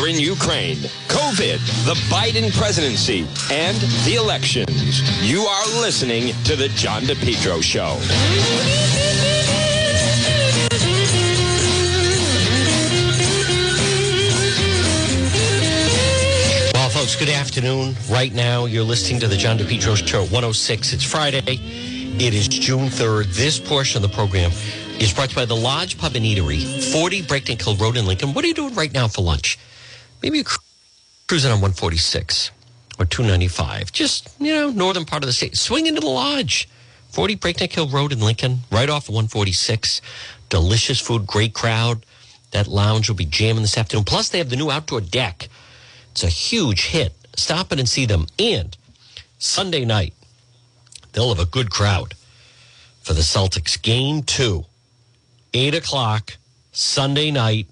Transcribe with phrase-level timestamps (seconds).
[0.00, 0.76] war in Ukraine,
[1.08, 5.00] COVID, the Biden presidency, and the elections.
[5.22, 7.98] You are listening to The John DePetro Show.
[16.74, 17.94] Well, folks, good afternoon.
[18.10, 20.92] Right now, you're listening to the John DePetro Show 106.
[20.92, 21.42] It's Friday.
[22.18, 23.34] It is June 3rd.
[23.34, 24.50] This portion of the program
[24.98, 28.06] is brought to you by the Lodge Pub and Eatery, 40 Breakneck Hill Road in
[28.06, 28.32] Lincoln.
[28.34, 29.58] What are you doing right now for lunch?
[30.22, 30.46] Maybe you're
[31.26, 32.50] cruising on 146
[32.98, 35.56] or 295, just, you know, northern part of the state.
[35.56, 36.68] Swing into the Lodge,
[37.10, 40.02] 40 Breakneck Hill Road in Lincoln, right off of 146.
[40.48, 42.04] Delicious food, great crowd.
[42.50, 44.04] That lounge will be jamming this afternoon.
[44.04, 45.48] Plus, they have the new outdoor deck.
[46.10, 47.14] It's a huge hit.
[47.36, 48.26] Stop it and see them.
[48.38, 48.76] And
[49.38, 50.12] Sunday night,
[51.12, 52.14] they'll have a good crowd
[53.02, 53.80] for the Celtics.
[53.80, 54.66] Game two,
[55.54, 56.36] 8 o'clock,
[56.72, 57.66] Sunday night,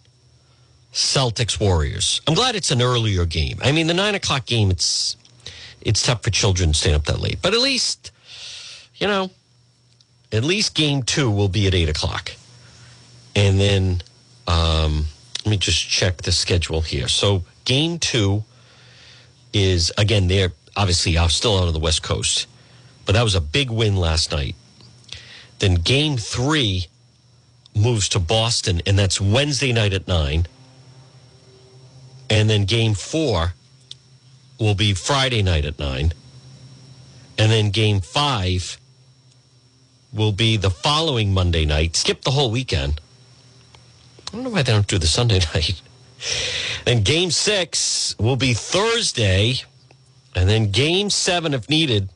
[0.92, 2.20] Celtics Warriors.
[2.26, 3.58] I'm glad it's an earlier game.
[3.62, 5.16] I mean, the 9 o'clock game, it's
[5.80, 7.38] it's tough for children to staying up that late.
[7.40, 8.10] But at least,
[8.96, 9.30] you know,
[10.32, 12.32] at least game two will be at 8 o'clock.
[13.36, 14.02] And then
[14.48, 15.06] um,
[15.44, 17.08] let me just check the schedule here.
[17.08, 18.44] So game two
[19.52, 22.46] is again they're obviously still out on the West Coast,
[23.06, 24.56] but that was a big win last night.
[25.58, 26.86] Then game three
[27.74, 30.46] moves to Boston, and that's Wednesday night at nine.
[32.30, 33.54] And then game four
[34.58, 36.12] will be Friday night at nine.
[37.38, 38.78] And then game five
[40.12, 41.96] will be the following Monday night.
[41.96, 43.00] Skip the whole weekend.
[44.28, 45.80] I don't know why they don't do the Sunday night.
[46.86, 49.56] And game six will be Thursday.
[50.34, 52.08] And then game seven, if needed,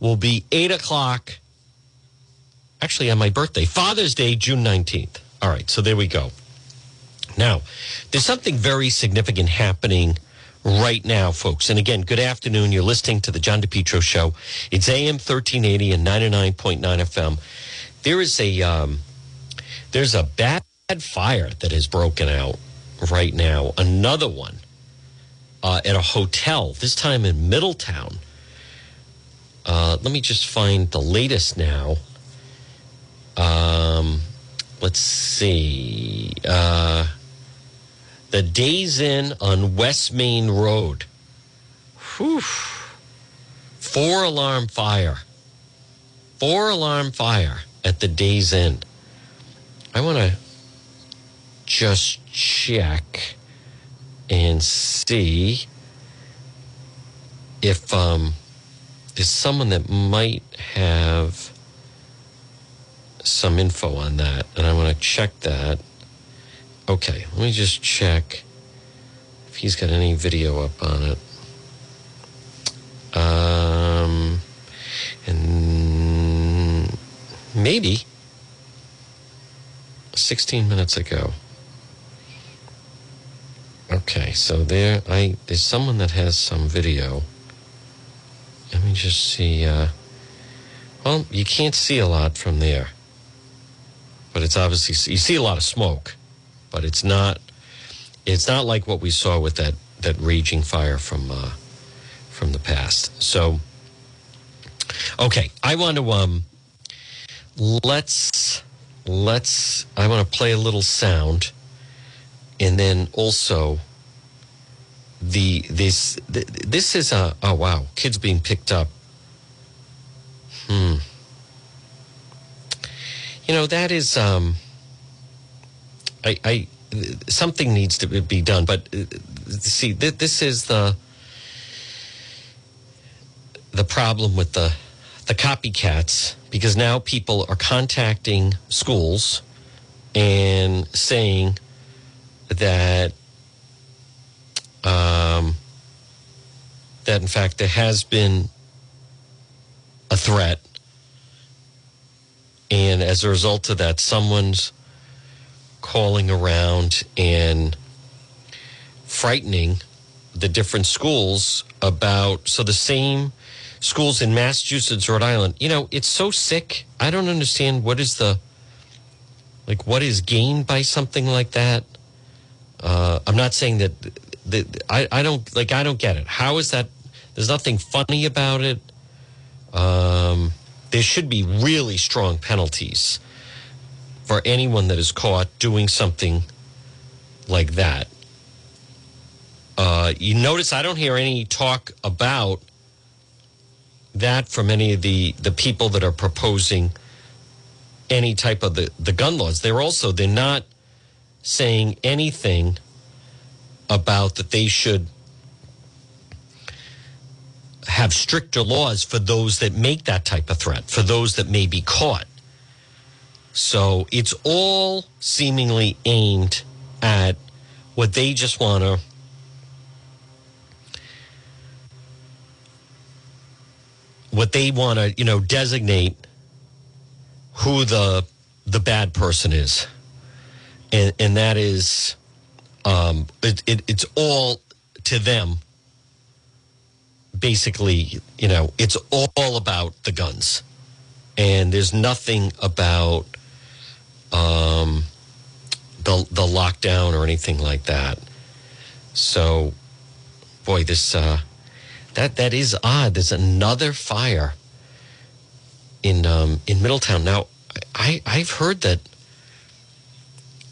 [0.00, 1.38] will be eight o'clock.
[2.82, 5.20] Actually, on my birthday, Father's Day, June 19th.
[5.40, 6.30] All right, so there we go.
[7.36, 7.62] Now,
[8.10, 10.18] there's something very significant happening
[10.64, 11.68] right now, folks.
[11.70, 12.72] And again, good afternoon.
[12.72, 14.34] You're listening to the John DePetro Show.
[14.70, 17.38] It's AM 1380 and 99.9 FM.
[18.02, 19.00] There is a um,
[19.92, 20.62] there's a bad
[20.98, 22.58] fire that has broken out
[23.10, 23.72] right now.
[23.78, 24.56] Another one
[25.62, 26.72] uh, at a hotel.
[26.74, 28.18] This time in Middletown.
[29.66, 31.96] Uh, let me just find the latest now.
[33.36, 34.20] Um,
[34.82, 36.34] let's see.
[36.46, 37.06] Uh,
[38.34, 41.04] the Days Inn on West Main Road.
[42.16, 42.40] Whew.
[43.78, 45.18] Four alarm fire.
[46.40, 48.80] Four alarm fire at the Days Inn.
[49.94, 50.32] I want to
[51.64, 53.36] just check
[54.28, 55.66] and see
[57.62, 58.32] if um,
[59.14, 60.42] there's someone that might
[60.74, 61.52] have
[63.22, 65.78] some info on that, and I want to check that.
[66.86, 68.42] Okay, let me just check
[69.48, 71.18] if he's got any video up on it.
[73.16, 74.40] Um,
[75.26, 76.98] and
[77.54, 78.04] maybe
[80.14, 81.32] 16 minutes ago.
[83.90, 87.22] Okay, so there, I there's someone that has some video.
[88.72, 89.64] Let me just see.
[89.64, 89.88] Uh,
[91.04, 92.88] well, you can't see a lot from there,
[94.32, 96.16] but it's obviously you see a lot of smoke,
[96.74, 97.38] but it's not.
[98.26, 101.52] It's not like what we saw with that that raging fire from uh,
[102.30, 103.22] from the past.
[103.22, 103.60] So,
[105.20, 106.42] okay, I want to um,
[107.56, 108.64] let's
[109.06, 109.86] let's.
[109.96, 111.52] I want to play a little sound
[112.58, 113.78] and then also
[115.22, 118.88] the this this is a oh wow kids being picked up
[120.68, 120.96] hmm
[123.46, 124.54] you know that is um
[126.24, 126.66] i i
[127.28, 129.04] something needs to be done but uh,
[129.48, 130.96] see this is the
[133.72, 134.72] the problem with the
[135.26, 139.42] the copycats because now people are contacting schools
[140.14, 141.58] and saying
[142.48, 143.12] that
[144.84, 145.54] um,
[147.04, 148.48] that in fact there has been
[150.10, 150.60] a threat,
[152.70, 154.72] and as a result of that, someone's
[155.84, 157.76] calling around and
[159.04, 159.76] frightening
[160.34, 163.32] the different schools about so the same
[163.80, 165.54] schools in Massachusetts, Rhode Island.
[165.60, 166.86] You know, it's so sick.
[166.98, 168.38] I don't understand what is the
[169.66, 171.84] like what is gained by something like that.
[172.80, 173.92] Uh, I'm not saying that,
[174.46, 176.26] that I, I don't like I don't get it.
[176.26, 176.88] How is that?
[177.34, 178.80] There's nothing funny about it.
[179.74, 180.52] Um,
[180.92, 183.20] there should be really strong penalties
[184.24, 186.42] for anyone that is caught doing something
[187.48, 188.08] like that.
[189.76, 192.62] uh, you notice I don't hear any talk about
[194.14, 196.92] that from any of the, the people that are proposing
[198.08, 199.60] any type of the, the gun laws.
[199.62, 200.64] They're also, they're not
[201.42, 202.78] saying anything
[203.90, 205.08] about that they should
[207.88, 211.66] have stricter laws for those that make that type of threat, for those that may
[211.66, 212.26] be caught.
[213.54, 216.62] So it's all seemingly aimed
[217.00, 217.36] at
[217.94, 218.98] what they just want to
[224.32, 226.16] what they want to you know designate
[227.52, 228.24] who the
[228.66, 229.86] the bad person is.
[230.92, 232.16] And and that is
[232.84, 234.60] um it, it it's all
[235.04, 235.58] to them
[237.38, 240.64] basically you know it's all about the guns.
[241.38, 243.26] And there's nothing about
[244.34, 245.04] um
[246.02, 248.18] the the lockdown or anything like that
[249.14, 249.72] so
[250.64, 251.38] boy this uh
[252.14, 253.14] that that is odd.
[253.14, 254.54] There's another fire
[256.02, 257.24] in um, in Middletown.
[257.24, 257.46] Now,
[257.94, 259.00] I I've heard that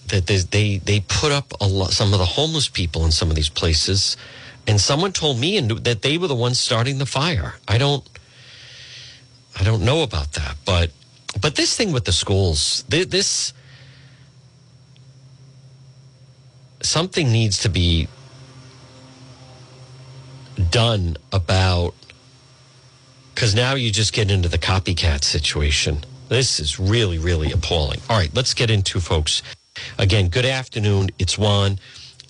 [0.08, 3.36] that they they put up a lot some of the homeless people in some of
[3.36, 4.16] these places,
[4.66, 7.56] and someone told me that they were the ones starting the fire.
[7.68, 8.08] I don't
[9.58, 10.90] I don't know about that, but
[11.40, 13.52] but this thing with the schools, this
[16.82, 18.08] something needs to be
[20.70, 21.94] done about
[23.34, 25.98] because now you just get into the copycat situation.
[26.28, 28.00] This is really, really appalling.
[28.08, 29.42] All right, let's get into folks.
[29.98, 31.10] Again, good afternoon.
[31.18, 31.78] It's one.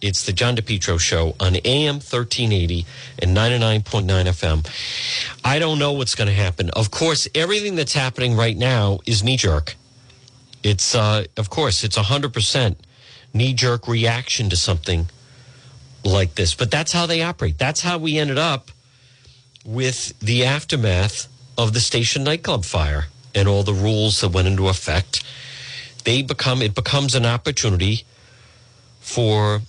[0.02, 2.84] It's the John DePetro show on AM 1380
[3.20, 5.38] and 99.9 FM.
[5.44, 6.70] I don't know what's going to happen.
[6.70, 9.76] Of course, everything that's happening right now is knee jerk.
[10.64, 12.76] It's, uh, of course, it's 100%
[13.32, 15.08] knee jerk reaction to something
[16.05, 16.52] like this.
[16.56, 17.56] But that's how they operate.
[17.56, 18.72] That's how we ended up
[19.64, 23.06] with the aftermath of the station nightclub fire
[23.37, 25.22] and all the rules that went into effect.
[26.02, 28.02] They become it becomes an opportunity
[29.00, 29.62] for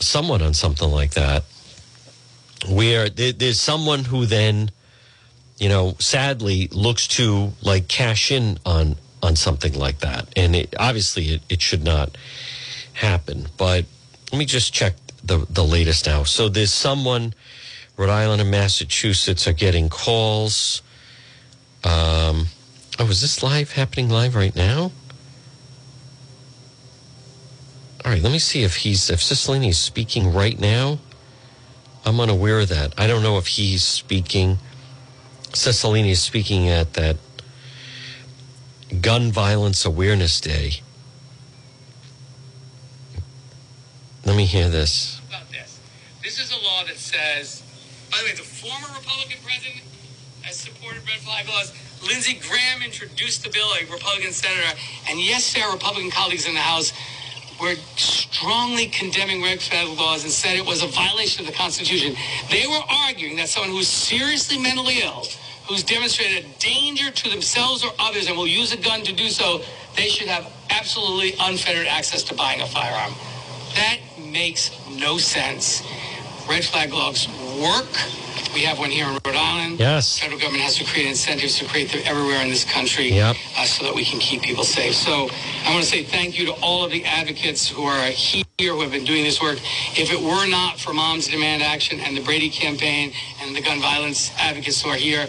[0.00, 1.44] someone on something like that
[2.68, 4.70] where there's someone who then
[5.58, 10.74] you know sadly looks to like cash in on on something like that and it,
[10.78, 12.16] obviously it, it should not
[12.94, 13.84] happen but
[14.32, 14.94] let me just check
[15.24, 16.24] the the latest now.
[16.24, 17.34] So there's someone,
[17.96, 20.82] Rhode Island and Massachusetts are getting calls.
[21.82, 22.46] Um,
[22.98, 24.92] oh, is this live happening live right now?
[28.04, 30.98] All right, let me see if he's if Cicilline is speaking right now.
[32.04, 32.92] I'm unaware of that.
[32.98, 34.58] I don't know if he's speaking.
[35.52, 37.16] Cicilline is speaking at that
[39.00, 40.82] Gun Violence Awareness Day.
[44.26, 45.20] Let me hear this.
[45.28, 45.80] About this.
[46.22, 47.62] This is a law that says,
[48.10, 49.82] by the way, the former Republican president
[50.42, 51.72] has supported red flag laws.
[52.06, 54.78] Lindsey Graham introduced the bill, a Republican senator,
[55.08, 56.92] and yesterday our Republican colleagues in the House
[57.60, 62.14] were strongly condemning red flag laws and said it was a violation of the Constitution.
[62.50, 65.26] They were arguing that someone who's seriously mentally ill,
[65.68, 69.28] who's demonstrated a danger to themselves or others and will use a gun to do
[69.28, 69.62] so,
[69.96, 73.14] they should have absolutely unfettered access to buying a firearm.
[73.74, 75.82] That makes no sense.
[76.48, 77.28] Red flag laws
[77.60, 77.86] work.
[78.54, 79.80] We have one here in Rhode Island.
[79.80, 80.18] Yes.
[80.18, 83.36] Federal government has to create incentives to create them everywhere in this country yep.
[83.56, 84.94] uh, so that we can keep people safe.
[84.94, 85.28] So
[85.64, 88.80] I want to say thank you to all of the advocates who are here, who
[88.80, 89.58] have been doing this work.
[89.98, 93.80] If it were not for Moms Demand Action and the Brady campaign and the gun
[93.80, 95.26] violence advocates who are here,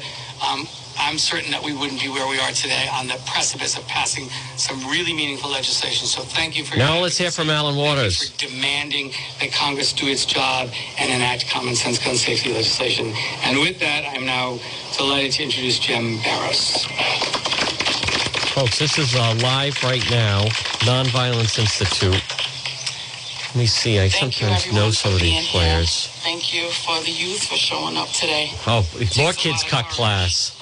[0.48, 0.68] um,
[0.98, 4.28] I'm certain that we wouldn't be where we are today on the precipice of passing
[4.58, 6.08] some really meaningful legislation.
[6.08, 7.00] So thank you for now.
[7.00, 11.76] Let's hear from Alan Waters for demanding that Congress do its job and enact common
[11.76, 13.14] sense gun safety legislation.
[13.44, 14.60] And with that, I'm now
[14.98, 16.86] delighted to introduce Jim Barros.
[18.56, 20.46] Folks, this is uh, live right now.
[20.88, 22.24] Nonviolence Institute.
[23.50, 24.00] Let me see.
[24.00, 26.08] I Thank sometimes know some of these players.
[26.08, 26.22] Here.
[26.24, 28.52] Thank you for the youth for showing up today.
[28.66, 28.88] Oh,
[29.18, 30.55] more kids cut class.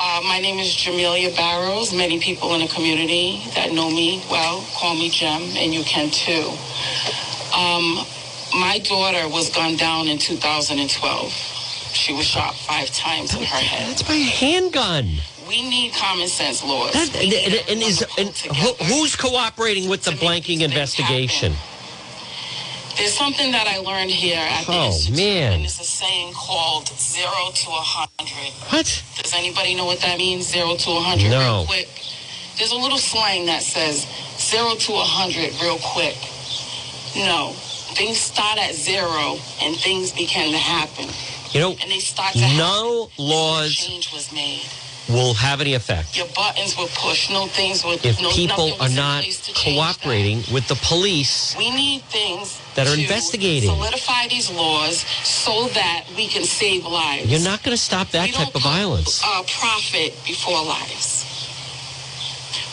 [0.00, 1.92] Uh, my name is Jamelia Barrows.
[1.92, 6.08] Many people in the community that know me well call me Jem, and you can
[6.10, 6.46] too.
[7.50, 8.06] Um,
[8.54, 11.32] my daughter was gunned down in 2012.
[11.32, 13.88] She was shot five times in her head.
[13.90, 15.08] That's by a handgun.
[15.48, 16.92] We need common sense laws.
[16.92, 18.28] That, and, and, and is, and
[18.86, 21.54] who's cooperating with the blanking investigation?
[21.54, 21.77] Happen.
[22.98, 25.16] There's something that I learned here at the oh, Institute.
[25.16, 25.52] man.
[25.52, 28.52] And it's a saying called zero to a hundred.
[28.72, 28.86] What?
[29.22, 30.46] Does anybody know what that means?
[30.50, 31.38] Zero to a hundred no.
[31.40, 31.88] real quick.
[32.58, 34.02] There's a little slang that says
[34.36, 36.16] zero to a hundred real quick.
[37.14, 37.52] No.
[37.94, 41.06] things start at zero and things begin to happen.
[41.52, 43.24] You know, And they start to no happen.
[43.24, 44.66] laws Change was made.
[45.08, 47.30] Will have any effect Your buttons will push.
[47.30, 47.96] No things were.
[48.02, 49.56] if no, people are not change that.
[49.56, 51.56] cooperating with the police.
[51.56, 53.70] We need things That are to investigating.
[53.70, 57.26] Solidify these laws so that we can save lives.
[57.30, 59.22] You're not going to stop that We type of violence.
[59.24, 61.24] Uh, profit before lives.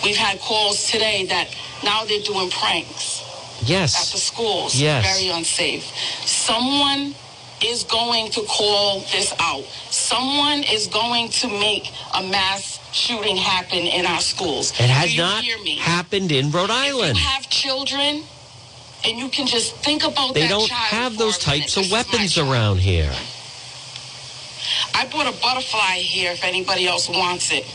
[0.04, 1.48] We've had calls today that
[1.84, 3.24] now they're doing pranks
[3.64, 3.96] Yes.
[3.96, 4.76] at the schools.
[4.76, 5.06] Yes.
[5.18, 5.84] Very unsafe.
[6.26, 7.16] Someone
[7.64, 9.64] is going to call this out.
[10.06, 14.70] Someone is going to make a mass shooting happen in our schools.
[14.74, 17.18] It has not happened in Rhode Island.
[17.18, 18.24] If you have children,
[19.04, 23.12] and you can just think about They don't have those types of weapons around here.
[24.94, 27.66] I brought a butterfly here if anybody else wants it.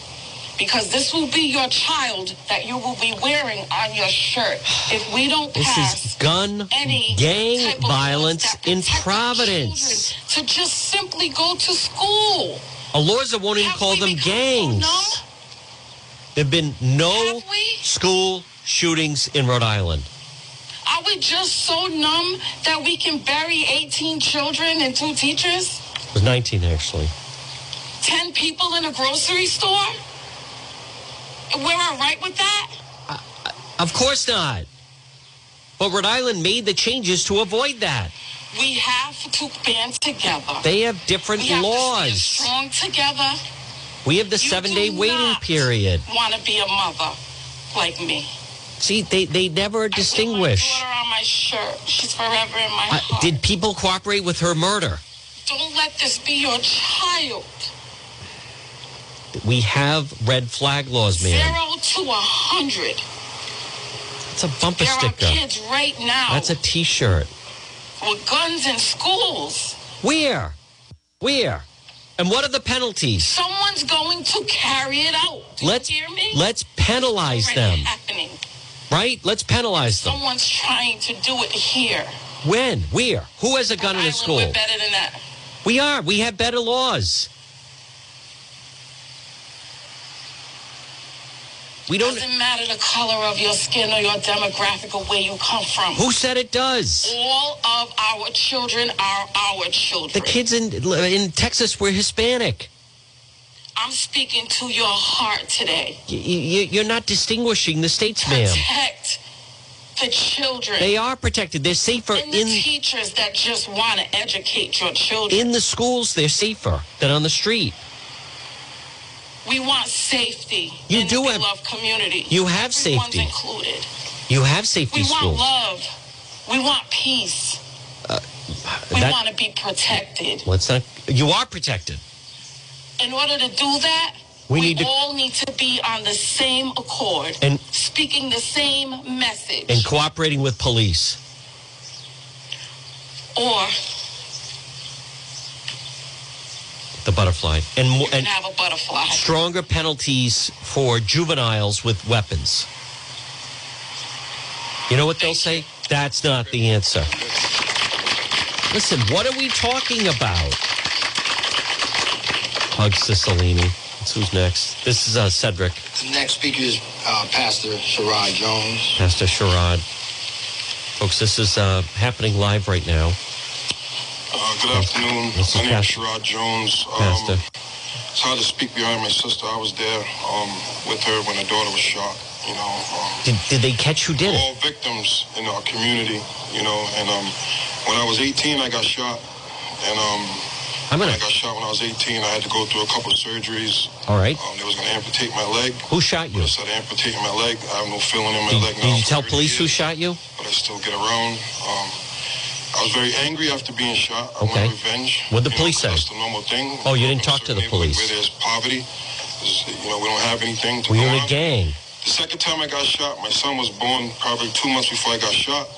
[0.61, 4.59] Because this will be your child that you will be wearing on your shirt.
[4.93, 10.13] If we don't This is gun any gang violence in Providence.
[10.35, 12.61] To just simply go to school.
[12.93, 15.23] A laws that won't even Have call them so gangs.
[16.35, 17.41] There have been no
[17.81, 20.03] school shootings in Rhode Island.
[20.93, 22.37] Are we just so numb
[22.67, 25.81] that we can bury 18 children and two teachers?
[26.09, 27.09] It was 19 actually.
[28.03, 29.87] 10 people in a grocery store?
[31.57, 32.71] We're all right with that?
[33.79, 34.65] Of course not.
[35.79, 38.11] But Rhode Island made the changes to avoid that.
[38.59, 40.55] We have to band together.
[40.63, 42.23] They have different we have to laws.
[42.23, 43.31] stay strong together.
[44.07, 46.01] We have the You seven day waiting period.
[46.15, 47.17] Want to be a mother
[47.77, 48.29] like me?
[48.79, 50.81] See, they, they never distinguish.
[50.81, 51.79] my on my shirt.
[51.87, 54.99] She's forever in my Uh, did people cooperate with her murder?
[55.47, 57.45] Don't let this be your child.
[59.47, 61.33] We have red flag laws, man.
[61.33, 62.97] Zero to a hundred.
[64.31, 65.27] That's a bumper There are sticker.
[65.27, 67.27] kids right now That's a t shirt.
[68.03, 69.75] with guns in schools.
[70.03, 70.55] Where?
[71.21, 71.63] Where?
[72.19, 73.25] And what are the penalties?
[73.25, 75.57] Someone's going to carry it out.
[75.57, 76.33] Do Let's you hear me?
[76.37, 78.31] let's penalize them, happening.
[78.91, 79.21] right?
[79.25, 80.13] Let's penalize them.
[80.15, 82.05] Someone's trying to do it here.
[82.47, 82.81] When?
[82.93, 83.25] Where?
[83.41, 84.37] Who has a gun in a Island, school?
[84.37, 85.21] We're better than that.
[85.65, 86.01] We are.
[86.03, 87.29] We have better laws.
[91.91, 92.15] We don't.
[92.15, 95.95] Doesn't matter the color of your skin or your demographic or where you come from.
[95.95, 97.13] Who said it does?
[97.17, 100.13] All of our children are our children.
[100.13, 102.69] The kids in in Texas were Hispanic.
[103.77, 105.99] I'm speaking to your heart today.
[106.09, 108.47] Y- y- you're not distinguishing the states, ma'am.
[108.47, 109.19] Protect
[110.01, 111.65] the children They are protected.
[111.65, 115.41] They're safer and the in teachers that just want to educate your children.
[115.41, 116.15] in the schools.
[116.15, 117.75] They're safer than on the street.
[119.49, 122.27] We want safety You do have- beloved community.
[122.29, 123.21] you have Everyone's safety.
[123.21, 123.87] included.
[124.29, 125.87] You have safety We want love.
[126.49, 127.59] We want peace.
[128.09, 128.19] Uh,
[128.93, 130.43] we That- want to be protected.
[130.47, 130.83] Let's not.
[131.09, 131.99] You are protected.
[133.01, 134.15] In order to do that,
[134.49, 138.41] We we, need to- all need to be on the same accord And- speaking the
[138.41, 139.67] same message.
[139.69, 141.17] and cooperating with police.
[143.37, 143.67] or
[147.05, 149.05] The butterfly and you can and have a butterfly.
[149.07, 152.67] stronger penalties for juveniles with weapons.
[154.91, 155.65] You know what they'll say?
[155.89, 157.01] That's not the answer.
[158.75, 160.55] Listen, what are we talking about?
[162.77, 163.59] Hug Cicilline.
[163.99, 164.85] That's who's next.
[164.85, 168.95] This is uh, Cedric, The next speaker is uh, Pastor Sherrod Jones.
[168.97, 169.79] Pastor Sherrod.
[170.99, 173.11] Folks, this is uh, happening live right now.
[174.61, 175.33] Good afternoon.
[175.41, 176.85] Is My name is Sherrod Jones.
[176.93, 177.41] Um, Pastor.
[178.13, 179.49] it's hard to speak behind my sister.
[179.49, 180.53] I was there um,
[180.85, 182.13] with her when her daughter was shot.
[182.45, 184.37] You know, um, Did, did they catch who did it?
[184.37, 186.21] all victims in our community.
[186.53, 187.25] You know, and um,
[187.89, 189.17] when I was 18, I got shot,
[189.89, 190.29] and um,
[190.93, 191.17] I'm gonna.
[191.17, 193.17] I got shot when I was 18, I had to go through a couple of
[193.17, 193.89] surgeries.
[194.13, 194.37] All right.
[194.37, 195.73] Um, they was going to amputate my leg.
[195.89, 196.45] Who shot you?
[196.45, 199.09] Instead of amputating my leg, I have no feeling in my Did, leg did you
[199.09, 200.21] tell 30 police who shot you?
[200.37, 201.41] But I still get around.
[201.65, 202.10] Um,
[202.77, 204.33] I was very angry after being shot.
[204.37, 204.47] I Okay.
[204.47, 205.23] wanted revenge.
[205.31, 205.89] What'd the You know, police say?
[205.89, 206.79] That's the normal thing.
[206.85, 207.97] Oh, you We didn't talk to the a certain neighborhood police.
[207.99, 208.85] Where there's poverty,
[209.43, 211.75] There's- you know, we don't have anything to Were you in a gang?
[212.05, 215.19] The second time I got shot, my son was born probably two months before I
[215.19, 215.69] got shot,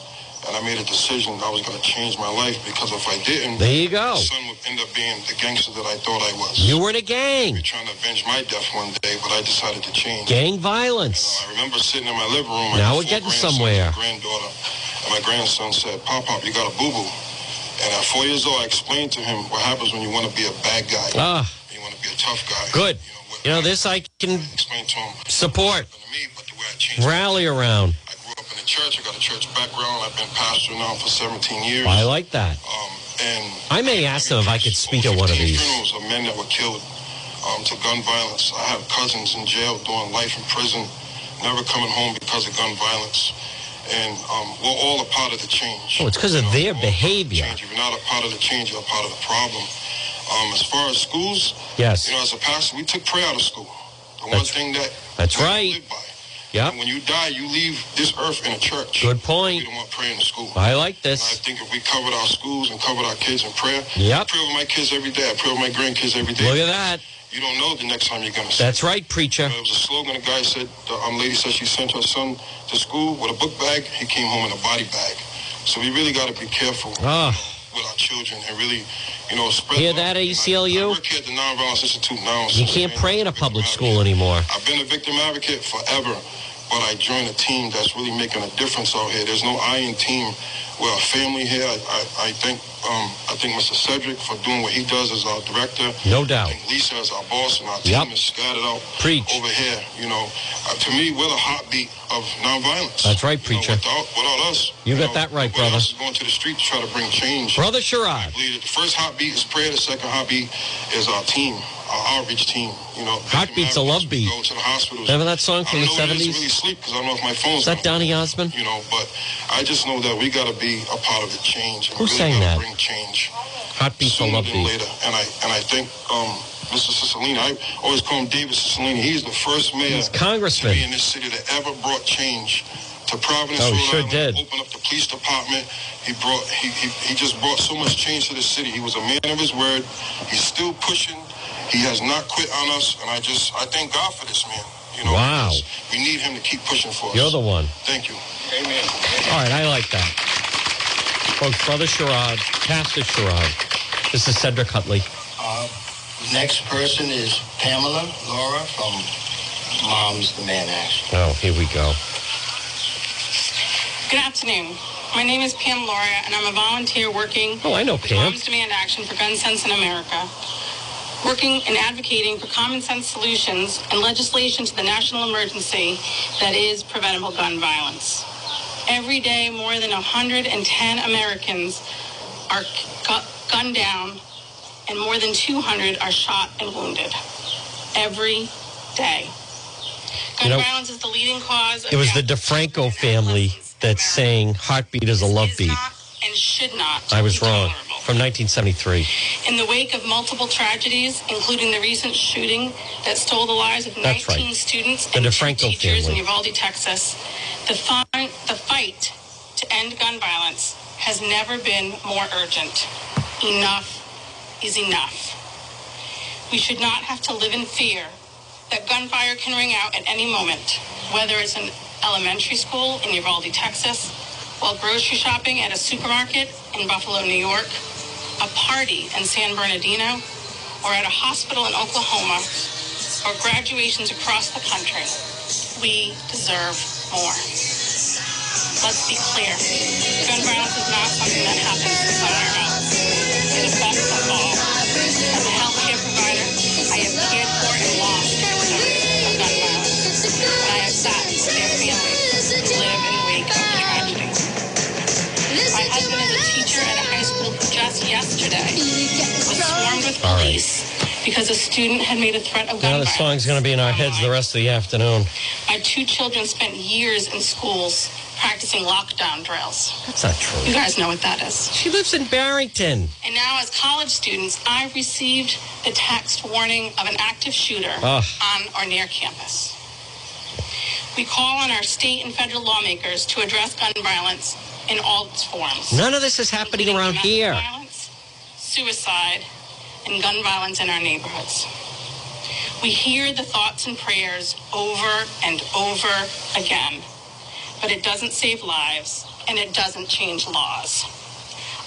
[0.47, 3.17] and I made a decision I was going to change my life because if I
[3.25, 4.15] didn't, There you go.
[4.15, 6.59] my son would end up being the gangster that I thought I was.
[6.59, 7.55] You were in a gang.
[7.55, 10.29] You're trying to avenge my death one day, but I decided to change.
[10.29, 11.41] Gang violence.
[11.47, 12.77] I remember sitting in my living room.
[12.77, 13.91] Now we're getting somewhere.
[13.95, 14.55] Granddaughter, and
[15.11, 17.07] my grandson said, "Pop, pop, you got a boo boo."
[17.83, 20.37] And at four years old, I explained to him what happens when you want to
[20.37, 21.11] be a bad guy.
[21.17, 22.69] Ah, you want to be a tough guy.
[22.73, 22.97] good.
[22.97, 25.15] You know, what- You know, this I can explain to him.
[25.29, 27.95] support, To me, but the way I changed rally around.
[28.09, 29.01] I grew up in a the church.
[29.01, 30.05] I got a church background.
[30.07, 31.87] I've been pastor now for 17 years.
[31.87, 32.57] I like that.
[32.63, 32.91] Um,
[33.21, 35.61] and I may ask them if I could speak at one of these.
[35.61, 36.83] Funerals of men that were killed
[37.49, 38.53] um, to gun violence.
[38.57, 40.87] I have cousins in jail doing life in prison,
[41.43, 43.33] never coming home because of gun violence.
[43.91, 45.99] And um, we're all a part of the change.
[46.01, 47.45] Oh, it's because of know, their we're all a part of the behavior.
[47.45, 47.63] change.
[47.65, 49.65] If you're not a part of the change, you're a part of the problem.
[50.33, 52.09] Um, as far as schools, Yes.
[52.09, 53.69] you know, as a pastor, we took prayer out of school.
[54.23, 55.75] The one thing that that's right.
[55.75, 55.97] live by.
[56.53, 56.75] Yep.
[56.77, 59.01] When you die, you leave this earth in a church.
[59.03, 59.61] Good point.
[59.61, 60.53] We don't want prayer in school.
[60.55, 63.53] I like And I think if we covered our schools and covered our kids in
[63.53, 64.21] prayer, Yep.
[64.21, 65.29] I pray with my kids every day.
[65.31, 66.45] I pray with my grandkids every day.
[66.45, 67.01] Look at that.
[67.33, 68.63] You don't know the next time you're going to see.
[68.63, 69.45] That's right, preacher.
[69.49, 70.17] It was a slogan.
[70.17, 72.37] A guy said, the um, lady said she sent her son
[72.69, 73.85] to school with a book bag.
[73.85, 75.17] He came home in a body bag.
[75.65, 77.33] So we really got to be careful Ah.
[77.75, 78.85] with our children and really,
[79.31, 79.79] you know, spread.
[79.81, 79.97] Hear love.
[79.97, 80.83] that, ACLU?
[80.83, 82.49] I, work here at the Nonviolence Institute now.
[82.51, 84.37] You can't pray in a public school anymore.
[84.53, 86.13] I've been a victim advocate forever,
[86.69, 89.25] but I joined a team that's really making a difference out here.
[89.25, 90.35] There's no I in team.
[90.83, 91.63] We're a family here.
[91.63, 93.79] I, I, I thank um, I think Mr.
[93.79, 95.95] Cedric for doing what he does as our director.
[96.11, 96.49] No I doubt.
[96.51, 98.09] think Lisa as our boss and our team Yep.
[98.11, 99.23] is scattered out Preach.
[99.39, 99.79] over here.
[100.03, 100.27] You know,
[100.67, 103.07] uh, to me, we're the heartbeat of nonviolence.
[103.07, 103.79] That's right, You know, preacher.
[103.79, 105.77] without, without us, You got know, that right, brother.
[105.79, 107.55] is going to the street to try to bring change.
[107.55, 108.35] Brother Sherrod.
[108.35, 109.71] the first heartbeat is prayer.
[109.71, 110.51] The second heartbeat
[110.99, 111.55] is our team,
[111.93, 112.71] our outreach team.
[112.97, 114.29] You know, Heartbeat's a love beat.
[114.29, 115.09] Go to the hospitals.
[115.09, 116.35] Remember that song I from don't the know what it is to 70s?
[116.35, 117.83] really sleep because I don't know if my phone's Is that.
[117.85, 118.55] Donny Osmond?
[118.55, 119.07] You know, but
[119.53, 121.91] I just know that we got to be a part of the change.
[121.91, 122.59] And Who really sang that?
[122.59, 123.29] Bring change
[123.77, 124.65] Heartbeats a love beat.
[124.65, 124.89] later.
[125.05, 126.33] And I and I think um,
[126.73, 126.93] Mr.
[126.93, 128.97] Cicilline, I always call him David Cicilline.
[128.97, 130.73] He's the first mayor He's to congressman.
[130.75, 132.65] be in this city that ever brought change
[133.13, 133.61] to Providence.
[133.61, 134.33] Oh, he Rhode sure Island, did.
[134.41, 135.65] Opened up the police department.
[136.03, 138.71] He brought he, he he just brought so much change to the city.
[138.73, 139.85] He was a man of his word.
[140.33, 141.21] He's still pushing.
[141.69, 144.65] He has not quit on us, and I just I thank God for this man.
[144.97, 145.53] You know, Wow.
[145.93, 147.17] we need him to keep pushing for us.
[147.17, 147.65] You're the one.
[147.85, 148.17] Thank you.
[148.53, 148.85] Amen.
[149.33, 150.05] All right, I like that.
[151.41, 154.13] Folks, Brother Sherrod, Pastor Sherrod.
[154.13, 155.01] This is Cedric Huntley.
[155.41, 155.67] Uh,
[156.33, 158.93] next person is Pamela Loria from
[159.89, 161.09] Moms Demand Action.
[161.19, 161.93] Oh, here we go.
[164.13, 164.77] Good afternoon.
[165.17, 168.19] My name is Pam Loria, and I'm a volunteer working Oh, I know Pam.
[168.19, 170.29] Moms Demand Action for Gun Sense in America,
[171.25, 175.99] working and advocating for common sense solutions and legislation to the national emergency
[176.41, 178.23] that is preventable gun violence.
[178.87, 181.81] Every day, more than 110 Americans
[182.51, 182.65] are
[183.09, 184.21] gu- gunned down,
[184.91, 187.15] and more than 200 are shot and wounded.
[187.97, 188.51] Every
[188.95, 189.31] day.
[190.37, 191.87] Gun You know, violence is the leading cause.
[191.87, 195.51] Of It was the DeFranco family adolescents that in sang America Heartbeat is a love
[195.59, 195.71] beat.
[196.27, 197.71] and should not I was wrong.
[198.05, 199.07] From 1973.
[199.49, 202.73] In the wake of multiple tragedies, including the recent shooting
[203.05, 204.55] that stole the lives of 19 right.
[204.57, 206.21] students The and two DeFranco teachers family.
[206.21, 207.15] in Uvalde, Texas,
[207.69, 208.05] the, fi-
[208.49, 209.13] the fight
[209.57, 212.89] to end gun violence has never been more urgent.
[213.45, 214.03] Enough
[214.65, 215.37] is enough.
[216.53, 218.05] We should not have to live in fear
[218.71, 220.81] that gunfire can ring out at any moment,
[221.13, 221.71] whether it's in
[222.05, 224.11] elementary school in Uvalde, Texas,
[224.61, 227.69] while grocery shopping at a supermarket in Buffalo, New York,
[228.43, 230.19] a party in San Bernardino,
[230.85, 232.43] or at a hospital in Oklahoma,
[233.27, 235.07] or graduations across the country.
[235.83, 236.79] We deserve
[237.15, 237.35] more.
[238.83, 239.55] Let's be clear.
[240.27, 241.52] Gun violence is not something that
[261.25, 263.45] because a student had made a threat of gun Now, this violence.
[263.45, 265.25] song's going to be in our heads the rest of the afternoon.
[265.69, 269.93] My two children spent years in schools practicing lockdown drills.
[270.07, 270.63] That's not true.
[270.67, 271.71] You guys know what that is.
[271.73, 273.09] She lives in Barrington.
[273.25, 278.25] And now, as college students, I received the text warning of an active shooter Ugh.
[278.43, 279.79] on or near campus.
[281.17, 284.57] We call on our state and federal lawmakers to address gun violence
[284.89, 285.93] in all its forms.
[285.97, 287.53] None of this is happening around here.
[287.53, 288.11] Violence,
[288.57, 289.43] suicide,
[290.07, 291.67] and gun violence in our neighborhoods.
[292.83, 296.13] We hear the thoughts and prayers over and over
[296.57, 297.03] again,
[297.81, 301.05] but it doesn't save lives and it doesn't change laws.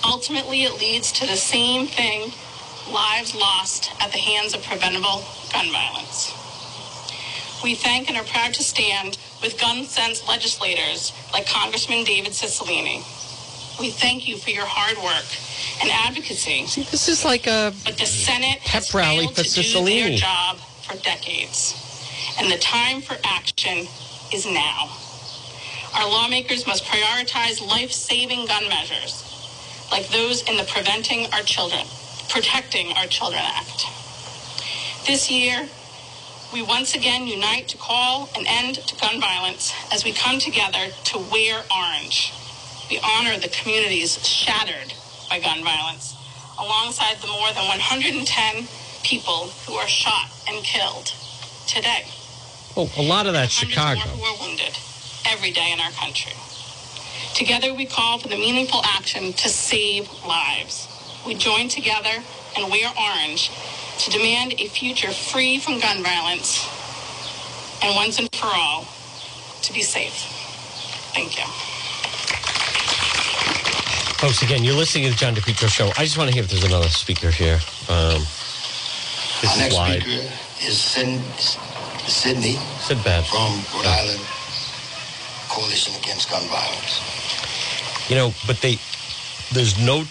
[0.06, 2.32] Ultimately, it leads to the same thing
[2.91, 6.34] lives lost at the hands of preventable gun violence.
[7.63, 13.04] We thank and are proud to stand with gun sense legislators like Congressman David Cicilline.
[13.79, 15.25] We thank you for your hard work
[15.81, 17.73] and advocacy, See, this is like a.
[17.83, 21.75] but the Senate Pep has rally for to do their job for decades,
[22.39, 23.88] and the time for action
[24.33, 24.89] is now.
[25.93, 29.23] Our lawmakers must prioritize life-saving gun measures,
[29.91, 31.85] like those in the Preventing Our Children,
[32.29, 33.85] Protecting Our Children Act.
[35.05, 35.67] This year,
[36.53, 40.88] we once again unite to call an end to gun violence as we come together
[41.05, 42.31] to wear orange.
[42.89, 44.93] We honor the communities shattered
[45.30, 46.15] by gun violence,
[46.60, 48.67] alongside the more than 110
[49.04, 51.13] people who are shot and killed
[51.67, 52.06] today.
[52.76, 54.00] Well, a lot of that's Hundreds Chicago.
[54.17, 54.78] more who are wounded
[55.28, 56.34] every day in our country.
[57.34, 60.88] Together, we call for the meaningful action to save lives.
[61.26, 62.24] We join together
[62.56, 63.50] and wear orange
[64.00, 66.67] to demand a future free from gun violence
[67.82, 68.88] and once and for all
[69.63, 70.13] to be safe.
[71.13, 71.74] Thank you.
[74.17, 75.88] Folks, again, you're listening to the John DePetro Show.
[75.97, 77.56] I just want to hear if there's another speaker here.
[77.89, 78.19] Um,
[79.41, 80.01] this Our is next live.
[80.01, 80.32] speaker
[80.63, 81.21] is Sin-
[82.08, 83.25] Sydney Sid Bad.
[83.25, 84.21] from Rhode Island
[85.49, 88.10] Coalition Against Gun Violence.
[88.10, 88.80] You know, but they,
[89.54, 90.04] there's no,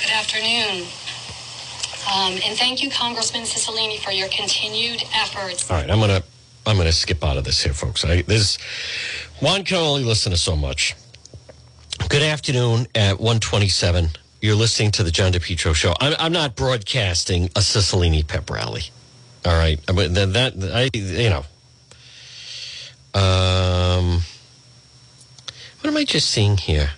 [0.00, 0.86] Good afternoon.
[2.14, 5.68] Um, and thank you, Congressman Cicilline, for your continued efforts.
[5.70, 6.22] all right, I'm going to,
[6.66, 8.04] I'm going to skip out of this here, folks.
[8.04, 8.56] I, this,
[9.40, 10.94] one can only listen to so much.
[12.08, 14.08] Good afternoon at 127.
[14.40, 15.92] You're listening to the John DePetro Show.
[16.00, 18.84] I'm, I'm not broadcasting a Cicilline pep rally.
[19.44, 19.78] All right.
[19.86, 21.44] I mean, that, that I, you know.
[23.12, 24.22] Um,
[25.80, 26.92] what am I just seeing here?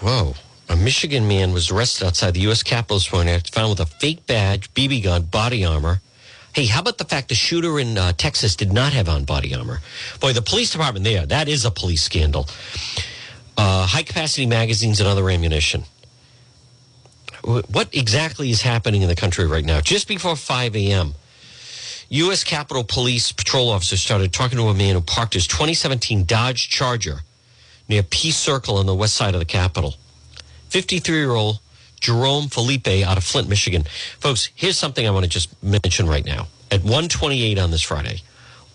[0.00, 0.34] Whoa.
[0.68, 2.62] A Michigan man was arrested outside the U.S.
[2.62, 6.02] Capitol this morning found with a fake badge, BB gun, body armor.
[6.54, 9.54] Hey, how about the fact the shooter in uh, Texas did not have on body
[9.54, 9.80] armor?
[10.20, 12.46] Boy, the police department there, that is a police scandal.
[13.56, 15.84] Uh, high capacity magazines and other ammunition.
[17.42, 19.80] What exactly is happening in the country right now?
[19.80, 21.14] Just before 5 a.m.,
[22.10, 22.44] U.S.
[22.44, 27.20] Capitol Police patrol officers started talking to a man who parked his 2017 Dodge Charger
[27.88, 29.94] near Peace Circle on the west side of the Capitol.
[30.68, 31.60] 53 year old
[32.02, 33.84] Jerome Felipe out of Flint, Michigan.
[34.18, 36.48] Folks, here's something I want to just mention right now.
[36.70, 38.22] At 128 on this Friday,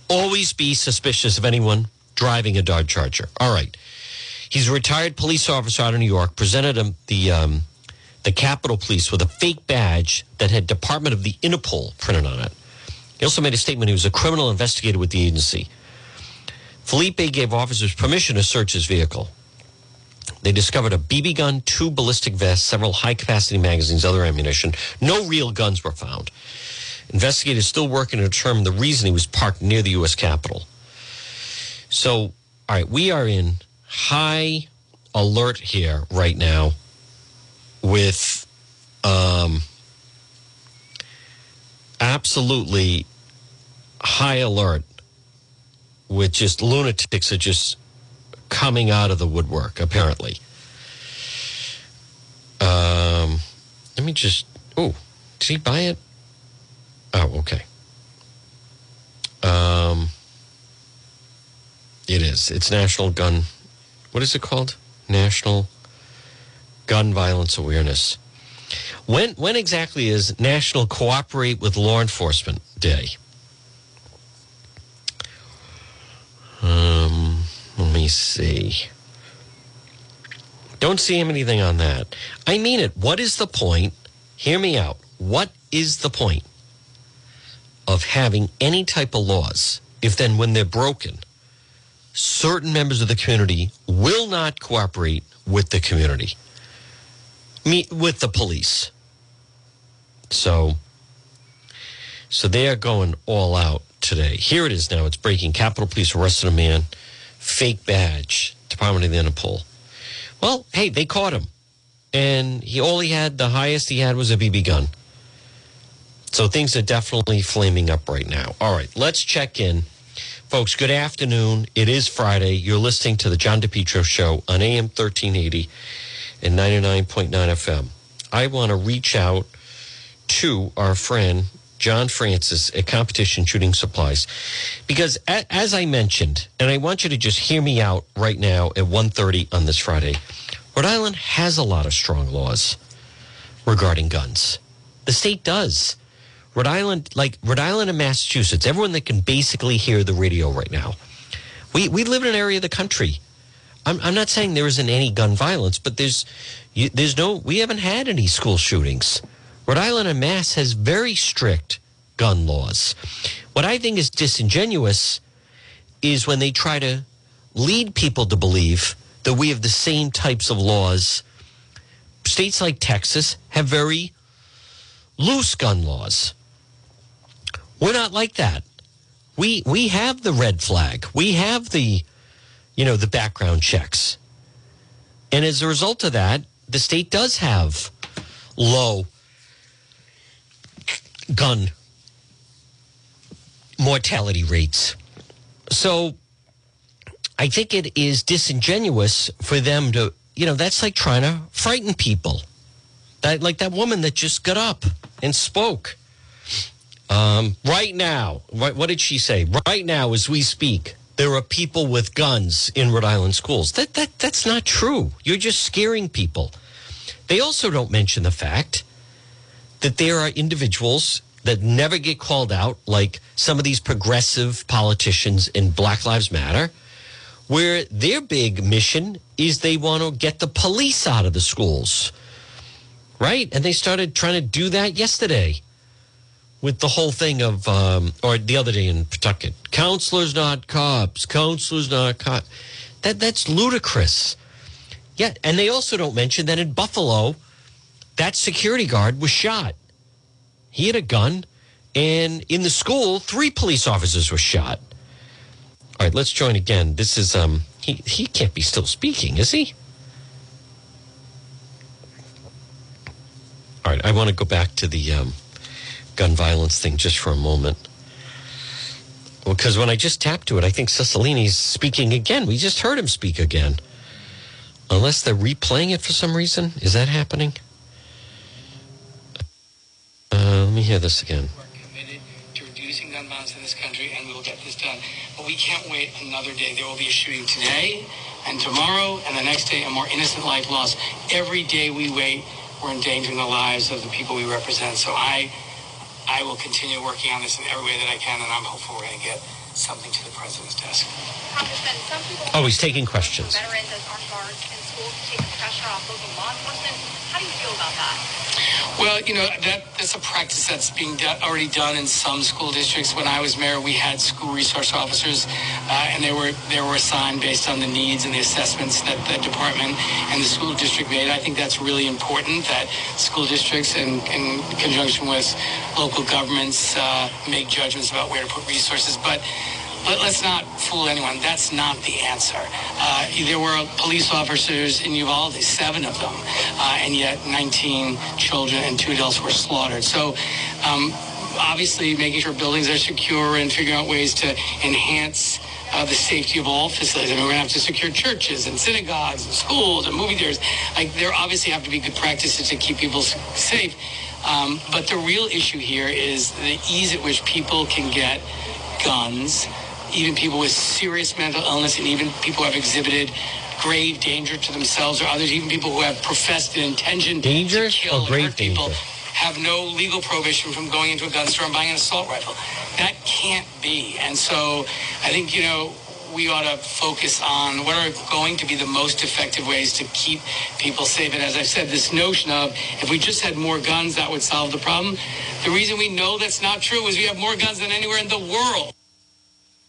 [0.08, 3.28] always be suspicious of anyone driving a Dodge Charger.
[3.40, 3.76] All right.
[4.50, 7.62] He's a retired police officer out of New York, presented him the, um,
[8.24, 12.40] the Capitol Police with a fake badge that had Department of the Interpol printed on
[12.40, 12.54] it.
[13.20, 15.68] He also made a statement he was a criminal investigator with the agency.
[16.86, 19.28] Felipe gave officers permission to search his vehicle.
[20.42, 24.74] They discovered a BB gun, two ballistic vests, several high capacity magazines, other ammunition.
[25.02, 26.32] No real guns were found.
[27.10, 30.16] Investigators still working to determine the reason he was parked near the U.S.
[30.16, 30.63] Capitol.
[31.90, 32.32] So, all
[32.70, 34.68] right, we are in high
[35.16, 36.74] alert here right now
[37.82, 38.46] with
[39.04, 39.62] um,
[42.02, 43.06] absolutely
[44.02, 44.84] high alert
[46.10, 47.78] with just lunatics that just
[48.50, 50.40] coming out of the woodwork, apparently.
[52.60, 53.40] Um,
[53.98, 54.46] let me just.
[54.76, 54.96] Oh,
[55.40, 55.98] did he buy it?
[57.14, 57.64] Oh, okay.
[59.44, 60.10] Um,
[62.08, 62.52] it is.
[62.52, 63.44] It's National Gun.
[64.12, 64.76] What is it called?
[65.08, 65.68] National
[66.86, 68.18] Gun Violence Awareness.
[69.06, 73.08] When when exactly is National Cooperate with Law Enforcement Day?
[76.62, 77.27] Um,
[77.98, 78.90] me see.
[80.80, 82.16] Don't see anything on that.
[82.46, 82.96] I mean it.
[82.96, 83.94] What is the point?
[84.36, 84.98] Hear me out.
[85.18, 86.44] What is the point
[87.88, 91.18] of having any type of laws if then when they're broken,
[92.14, 96.38] certain members of the community will not cooperate with the community,
[97.66, 98.92] me, with the police?
[100.30, 100.76] So,
[102.30, 104.36] so they are going all out today.
[104.36, 105.08] Here it is now.
[105.08, 105.54] It's breaking.
[105.54, 106.84] Capitol Police arrested a man,
[107.48, 109.64] fake badge, Department of the Interpol.
[110.42, 111.48] Well, hey, they caught him,
[112.14, 114.88] and he all he had, the highest he had was a BB gun.
[116.32, 118.56] So things are definitely flaming up right now.
[118.62, 119.84] All right, let's check in.
[120.50, 121.66] Folks, good afternoon.
[121.74, 122.54] It is Friday.
[122.54, 125.70] You're listening to the John DePetro Show on AM 1380
[126.42, 127.88] and 99.9 FM.
[128.32, 129.48] I want to reach out
[130.28, 131.46] to our friend
[131.78, 134.28] John Francis at Competition Shooting Supplies
[134.88, 138.68] because as I mentioned, and I want you to just hear me out right now
[138.76, 140.16] at 1:30 on this Friday.
[140.76, 142.78] Rhode Island has a lot of strong laws
[143.66, 144.60] regarding guns.
[145.06, 145.96] The state does.
[146.54, 150.72] Rhode Island, like Rhode Island and Massachusetts, everyone that can basically hear the radio right
[150.72, 150.96] now.
[151.74, 153.20] We we live in an area of the country.
[153.86, 156.26] I'm I'm not saying there isn't any gun violence, but there's
[156.74, 159.22] you, there's no we haven't had any school shootings.
[159.68, 161.80] Rhode Island and Mass has very strict
[162.16, 162.96] gun laws.
[163.52, 165.20] What I think is disingenuous
[166.02, 167.04] is when they try to
[167.54, 171.22] lead people to believe that we have the same types of laws.
[172.26, 174.14] States like Texas have very
[175.18, 176.34] loose gun laws.
[177.82, 178.64] We're not like that.
[179.36, 181.06] We we have the red flag.
[181.14, 182.04] We have the
[182.76, 184.18] you know the background checks.
[185.32, 187.92] And as a result of that, the state does have
[188.56, 189.08] low
[191.34, 191.72] gun
[193.80, 194.96] mortality rates.
[195.70, 196.16] So
[197.38, 201.94] I think it is disingenuous for them to, you know, that's like trying to frighten
[201.94, 202.42] people.
[203.22, 204.86] That, like that woman that just got up
[205.22, 205.98] and spoke.
[207.10, 209.48] Um, right now, what, what did she say?
[209.66, 213.72] Right now, as we speak, there are people with guns in Rhode Island schools.
[213.74, 215.12] That, that, that's not true.
[215.24, 216.52] You're just scaring people.
[217.28, 218.84] They also don't mention the fact
[219.82, 225.48] that there are individuals that never get called out, like some of these progressive politicians
[225.50, 226.72] in Black Lives Matter,
[227.48, 232.12] where their big mission is they want to get the police out of the schools.
[233.20, 233.54] Right?
[233.54, 235.62] And they started trying to do that yesterday
[236.62, 241.26] with the whole thing of, um, or the other day in Pawtucket, counselors not cops,
[241.26, 242.50] counselors not cops.
[243.04, 244.36] That, that's ludicrous.
[245.16, 247.36] Yeah, and they also don't mention that in Buffalo,
[248.18, 249.76] that security guard was shot.
[250.70, 251.46] He had a gun,
[251.96, 254.80] and in the school, three police officers were shot.
[256.00, 256.96] All right, let's join again.
[256.96, 259.74] This is um he he can't be still speaking, is he?
[263.86, 265.34] All right, I want to go back to the um,
[266.18, 267.88] gun violence thing just for a moment.
[269.46, 272.46] Because when I just tapped to it, I think Cicilline's speaking again.
[272.48, 273.78] We just heard him speak again.
[274.90, 276.74] Unless they're replaying it for some reason.
[276.82, 277.54] Is that happening?
[280.38, 281.50] Uh, let me hear this again.
[281.58, 282.21] We're committed
[282.54, 284.97] to reducing gun violence in this country, and we will get this done.
[285.36, 286.76] But we can't wait another day.
[286.76, 288.06] There will be a shooting today,
[288.45, 290.95] and tomorrow, and the next day, a more innocent life lost.
[291.34, 292.45] Every day we wait,
[292.84, 294.97] we're endangering the lives of the people we represent.
[294.97, 295.50] So I,
[296.30, 298.93] I will continue working on this in every way that I can, and I'm hopeful
[299.02, 299.39] we're going to get
[299.73, 301.10] something to the president's desk.
[301.58, 303.58] Congressman, some people Oh, he's taking questions.
[303.58, 304.78] veterans as armed guards in
[309.00, 312.72] Well, you know that that's a practice that's being do- already done in some school
[312.72, 313.16] districts.
[313.16, 315.48] When I was mayor, we had school resource officers,
[315.90, 319.18] uh, and they were they were assigned based on the needs and the assessments that
[319.28, 319.98] the department
[320.32, 321.30] and the school district made.
[321.30, 325.48] I think that's really important that school districts, in, in conjunction with
[325.98, 329.18] local governments, uh, make judgments about where to put resources.
[329.18, 329.42] But
[330.06, 331.38] let, us not fool anyone.
[331.42, 332.58] That's not the answer.
[332.60, 338.84] Uh, there were police officers in Uvalde, seven of them, uh, and yet 19 children
[338.84, 340.04] and two adults were slaughtered.
[340.04, 340.36] So,
[340.86, 341.12] um,
[341.60, 344.50] obviously, making sure buildings are secure and figuring out ways to
[344.84, 345.60] enhance.
[345.94, 347.32] Uh, the safety of all facilities.
[347.32, 350.36] I mean, we're going to have to secure churches and synagogues and schools and movie
[350.36, 350.60] theaters.
[350.98, 353.96] Like, there obviously have to be good practices to keep people safe.
[354.46, 358.42] Um, but the real issue here is the ease at which people can get
[359.04, 359.66] guns
[360.13, 363.32] even people with serious mental illness and even people who have exhibited
[363.82, 368.08] grave danger to themselves or others, even people who have professed an intention Dangerous to
[368.10, 369.02] kill or grave hurt people, danger?
[369.34, 372.54] have no legal prohibition from going into a gun store and buying an assault rifle.
[372.98, 374.17] That can't be.
[374.20, 374.86] And so
[375.24, 375.93] I think, you know,
[376.34, 380.04] we ought to focus on what are going to be the most effective ways to
[380.06, 380.41] keep
[380.78, 381.34] people safe.
[381.34, 384.41] And as I've said, this notion of if we just had more guns, that would
[384.41, 385.17] solve the problem.
[385.63, 388.28] The reason we know that's not true is we have more guns than anywhere in
[388.28, 388.93] the world.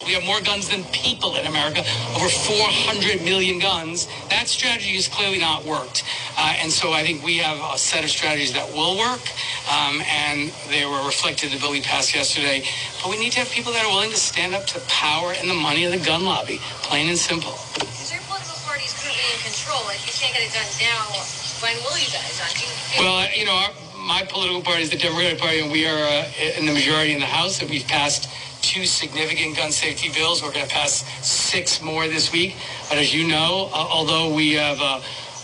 [0.05, 1.83] We have more guns than people in America,
[2.15, 4.07] over 400 million guns.
[4.29, 6.03] That strategy has clearly not worked.
[6.37, 9.19] Uh, and so I think we have a set of strategies that will work,
[9.67, 12.63] um, and they were reflected in the bill we passed yesterday.
[13.03, 15.49] But we need to have people that are willing to stand up to power and
[15.49, 17.59] the money of the gun lobby, plain and simple.
[17.75, 19.83] Because your political party is currently in control.
[19.91, 21.11] If you can't get it done now,
[21.59, 22.55] when will you get it done?
[22.55, 26.01] You Well, you know, our, my political party is the Democratic Party, and we are
[26.01, 28.31] uh, in the majority in the House, and we've passed
[28.61, 30.41] two significant gun safety bills.
[30.41, 32.55] We're going to pass six more this week.
[32.89, 35.01] But as you know, uh, although we have a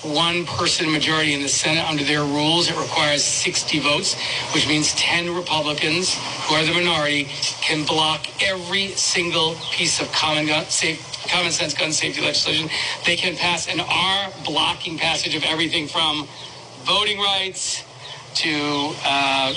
[0.08, 4.16] one-person majority in the Senate under their rules, it requires 60 votes,
[4.54, 7.26] which means 10 Republicans, who are the minority,
[7.62, 12.70] can block every single piece of common gun safe common sense gun safety legislation
[13.04, 16.28] they can pass and our blocking passage of everything from
[16.84, 17.84] voting rights
[18.36, 19.52] to uh,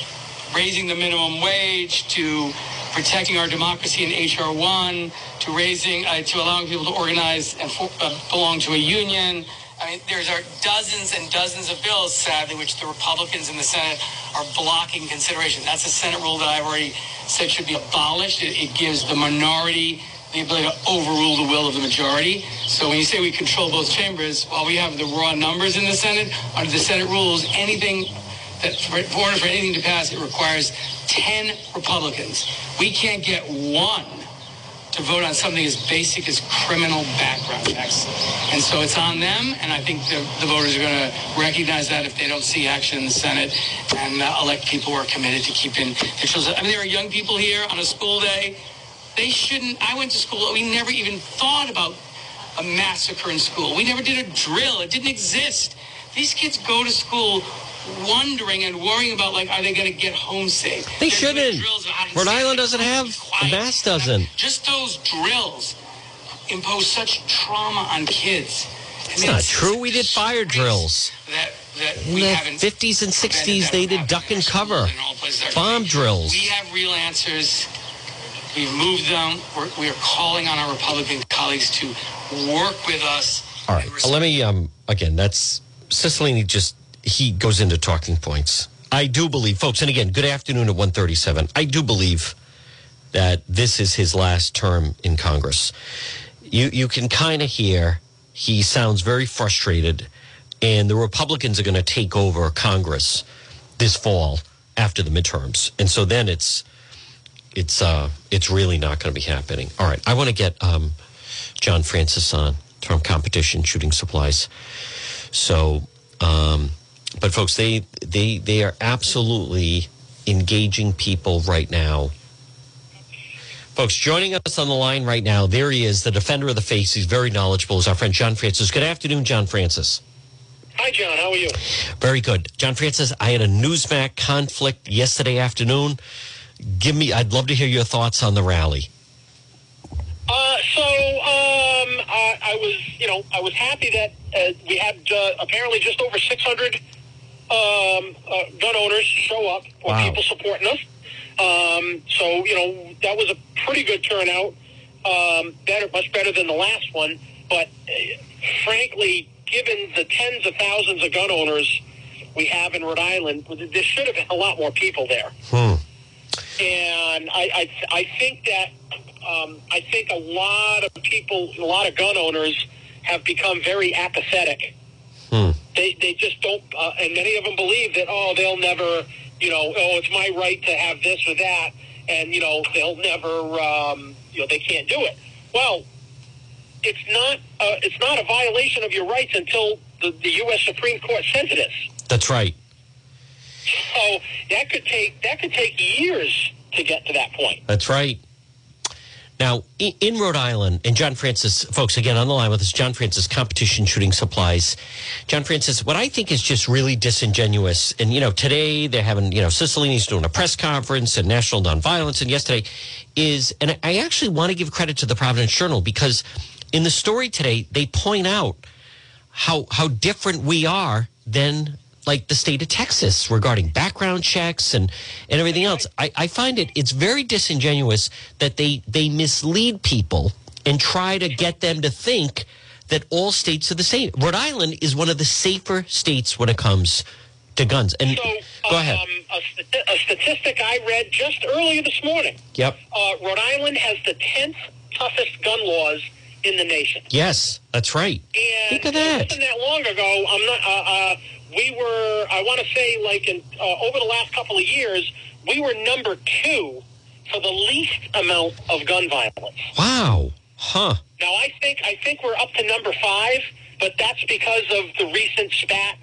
[0.54, 2.50] raising the minimum wage to
[2.92, 7.70] protecting our democracy in HR one to raising uh, to allowing people to organize and
[7.70, 9.44] for, uh, belong to a union.
[9.80, 13.62] I mean, there's are dozens and dozens of bills, sadly, which the Republicans in the
[13.62, 14.02] Senate
[14.36, 15.64] are blocking consideration.
[15.64, 16.94] That's a Senate rule that I've already
[17.26, 18.42] said should be abolished.
[18.42, 22.44] It, it gives the minority the ability to overrule the will of the majority.
[22.66, 25.84] So when you say we control both chambers, while we have the raw numbers in
[25.84, 28.12] the Senate, under the Senate rules, anything
[28.62, 30.72] that for for anything to pass, it requires
[31.08, 32.46] 10 Republicans.
[32.78, 34.04] We can't get one
[34.92, 38.06] to vote on something as basic as criminal background checks.
[38.52, 41.88] And so it's on them, and I think the, the voters are going to recognize
[41.88, 43.52] that if they don't see action in the Senate
[43.96, 46.54] and uh, elect people who are committed to keeping their children.
[46.56, 48.56] I mean, there are young people here on a school day.
[49.16, 49.78] They shouldn't.
[49.80, 50.52] I went to school.
[50.52, 51.94] We never even thought about
[52.58, 53.76] a massacre in school.
[53.76, 54.80] We never did a drill.
[54.80, 55.76] It didn't exist.
[56.14, 57.42] These kids go to school
[58.06, 60.86] wondering and worrying about like, are they going to get home safe?
[61.00, 61.58] They They're shouldn't.
[61.58, 63.06] drills on how to Rhode Island doesn't have.
[63.50, 64.28] Mass doesn't.
[64.36, 65.74] Just those drills
[66.50, 68.66] impose such trauma on kids.
[69.10, 69.78] It's not true.
[69.78, 71.10] We did fire drills.
[71.30, 74.74] That, that In we the haven't 50s and 60s, prevented they did duck and cover.
[74.74, 75.54] in all places.
[75.54, 76.32] Bomb drills.
[76.32, 77.66] We have real answers.
[78.56, 79.38] We've moved them.
[79.56, 81.86] We're, we are calling on our Republican colleagues to
[82.52, 83.44] work with us.
[83.68, 83.88] All right.
[84.08, 85.16] Let me um again.
[85.16, 86.46] That's Cicilline.
[86.46, 86.74] Just
[87.08, 88.68] he goes into talking points.
[88.92, 91.48] I do believe, folks, and again, good afternoon at one thirty-seven.
[91.56, 92.34] I do believe
[93.12, 95.72] that this is his last term in Congress.
[96.42, 98.00] You you can kind of hear
[98.32, 100.06] he sounds very frustrated,
[100.62, 103.24] and the Republicans are going to take over Congress
[103.78, 104.40] this fall
[104.76, 106.64] after the midterms, and so then it's
[107.54, 109.70] it's uh it's really not going to be happening.
[109.78, 110.92] All right, I want to get um,
[111.60, 114.48] John Francis on from Competition Shooting Supplies.
[115.30, 115.82] So,
[116.20, 116.70] um,
[117.20, 119.88] but folks, they they they are absolutely
[120.26, 122.10] engaging people right now.
[123.74, 126.60] Folks, joining us on the line right now, there he is, the defender of the
[126.60, 126.94] face.
[126.94, 127.78] He's very knowledgeable.
[127.78, 128.70] Is our friend John Francis.
[128.70, 130.02] Good afternoon, John Francis.
[130.76, 131.16] Hi, John.
[131.16, 131.50] How are you?
[132.00, 133.12] Very good, John Francis.
[133.20, 135.98] I had a Newsmax conflict yesterday afternoon.
[136.78, 137.12] Give me.
[137.12, 138.88] I'd love to hear your thoughts on the rally.
[140.28, 144.96] Uh, so um, I, I was, you know, I was happy that uh, we had
[145.10, 146.80] uh, apparently just over 600
[147.50, 150.04] um, uh, gun owners show up or Wow.
[150.08, 150.78] people supporting us.
[151.38, 154.54] Um, so you know that was a pretty good turnout.
[155.04, 157.18] Um, better, much better than the last one.
[157.48, 157.92] But uh,
[158.64, 161.80] frankly, given the tens of thousands of gun owners
[162.36, 165.30] we have in Rhode Island, there should have been a lot more people there.
[165.50, 165.74] Hmm.
[166.60, 168.68] and I, I, I think that
[169.26, 172.66] um, I think a lot of people, a lot of gun owners,
[173.02, 174.74] have become very apathetic.
[175.30, 175.50] Hmm.
[175.76, 179.04] They they just don't, uh, and many of them believe that oh they'll never,
[179.40, 181.70] you know, oh it's my right to have this or that,
[182.08, 185.16] and you know they'll never, um, you know, they can't do it.
[185.54, 185.84] Well,
[186.82, 190.62] it's not uh, it's not a violation of your rights until the, the U.S.
[190.62, 192.06] Supreme Court says it is.
[192.08, 192.54] That's right.
[193.94, 194.18] So
[194.50, 197.66] that could take that could take years to get to that point.
[197.66, 198.18] That's right.
[199.40, 202.92] Now, in Rhode Island, and John Francis, folks, again on the line with us, John
[202.92, 204.76] Francis, Competition Shooting Supplies.
[205.28, 209.30] John Francis, what I think is just really disingenuous, and you know, today they're having,
[209.30, 212.68] you know, Cicilline's doing a press conference and National Nonviolence, and yesterday
[213.14, 216.24] is, and I- actually want to give credit to the Providence Journal because
[216.72, 218.56] in the story today they point out
[219.30, 224.90] how how different we are than like the state of Texas regarding background checks and
[225.28, 225.86] and everything else.
[225.98, 230.32] I, I find it it's very disingenuous that they they mislead people
[230.66, 232.46] and try to get them to think
[232.88, 234.10] that all states are the same.
[234.18, 237.04] Rhode Island is one of the safer states when it comes
[237.56, 237.92] to guns.
[238.00, 238.24] And So,
[238.70, 238.96] go ahead.
[238.98, 242.74] Um, a, st- a statistic I read just earlier this morning: Yep.
[242.96, 244.56] uh, Rhode Island has the tenth
[244.94, 246.00] toughest gun laws
[246.44, 247.02] in the nation.
[247.10, 248.22] Yes, that's right.
[248.34, 249.22] And Think of that.
[249.28, 250.24] wasn't that long ago.
[250.32, 250.60] I'm not.
[250.64, 251.16] Uh, uh,
[251.50, 252.26] we were.
[252.30, 255.10] I want to say, like in uh, over the last couple of years,
[255.46, 256.82] we were number two
[257.32, 259.58] for the least amount of gun violence.
[259.78, 260.30] Wow.
[260.56, 260.94] Huh.
[261.20, 263.40] Now I think I think we're up to number five,
[263.80, 265.98] but that's because of the recent spat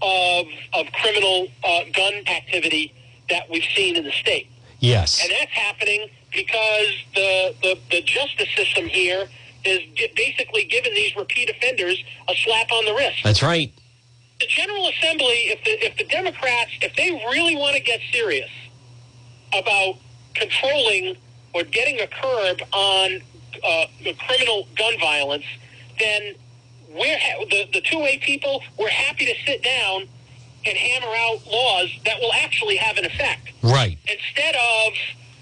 [0.00, 2.92] of of criminal uh, gun activity
[3.28, 4.48] that we've seen in the state,
[4.80, 5.22] Yes.
[5.22, 9.28] and that's happening because the the, the justice system here
[9.64, 9.80] is
[10.16, 13.18] basically giving these repeat offenders a slap on the wrist.
[13.22, 13.72] That's right.
[14.42, 18.50] The General Assembly, if the if the Democrats, if they really want to get serious
[19.56, 19.98] about
[20.34, 21.16] controlling
[21.54, 23.20] or getting a curb on
[23.62, 25.44] uh, the criminal gun violence,
[26.00, 26.34] then
[26.90, 28.64] we're ha- the the two way people.
[28.76, 30.08] We're happy to sit down
[30.66, 33.96] and hammer out laws that will actually have an effect Right.
[34.10, 34.92] instead of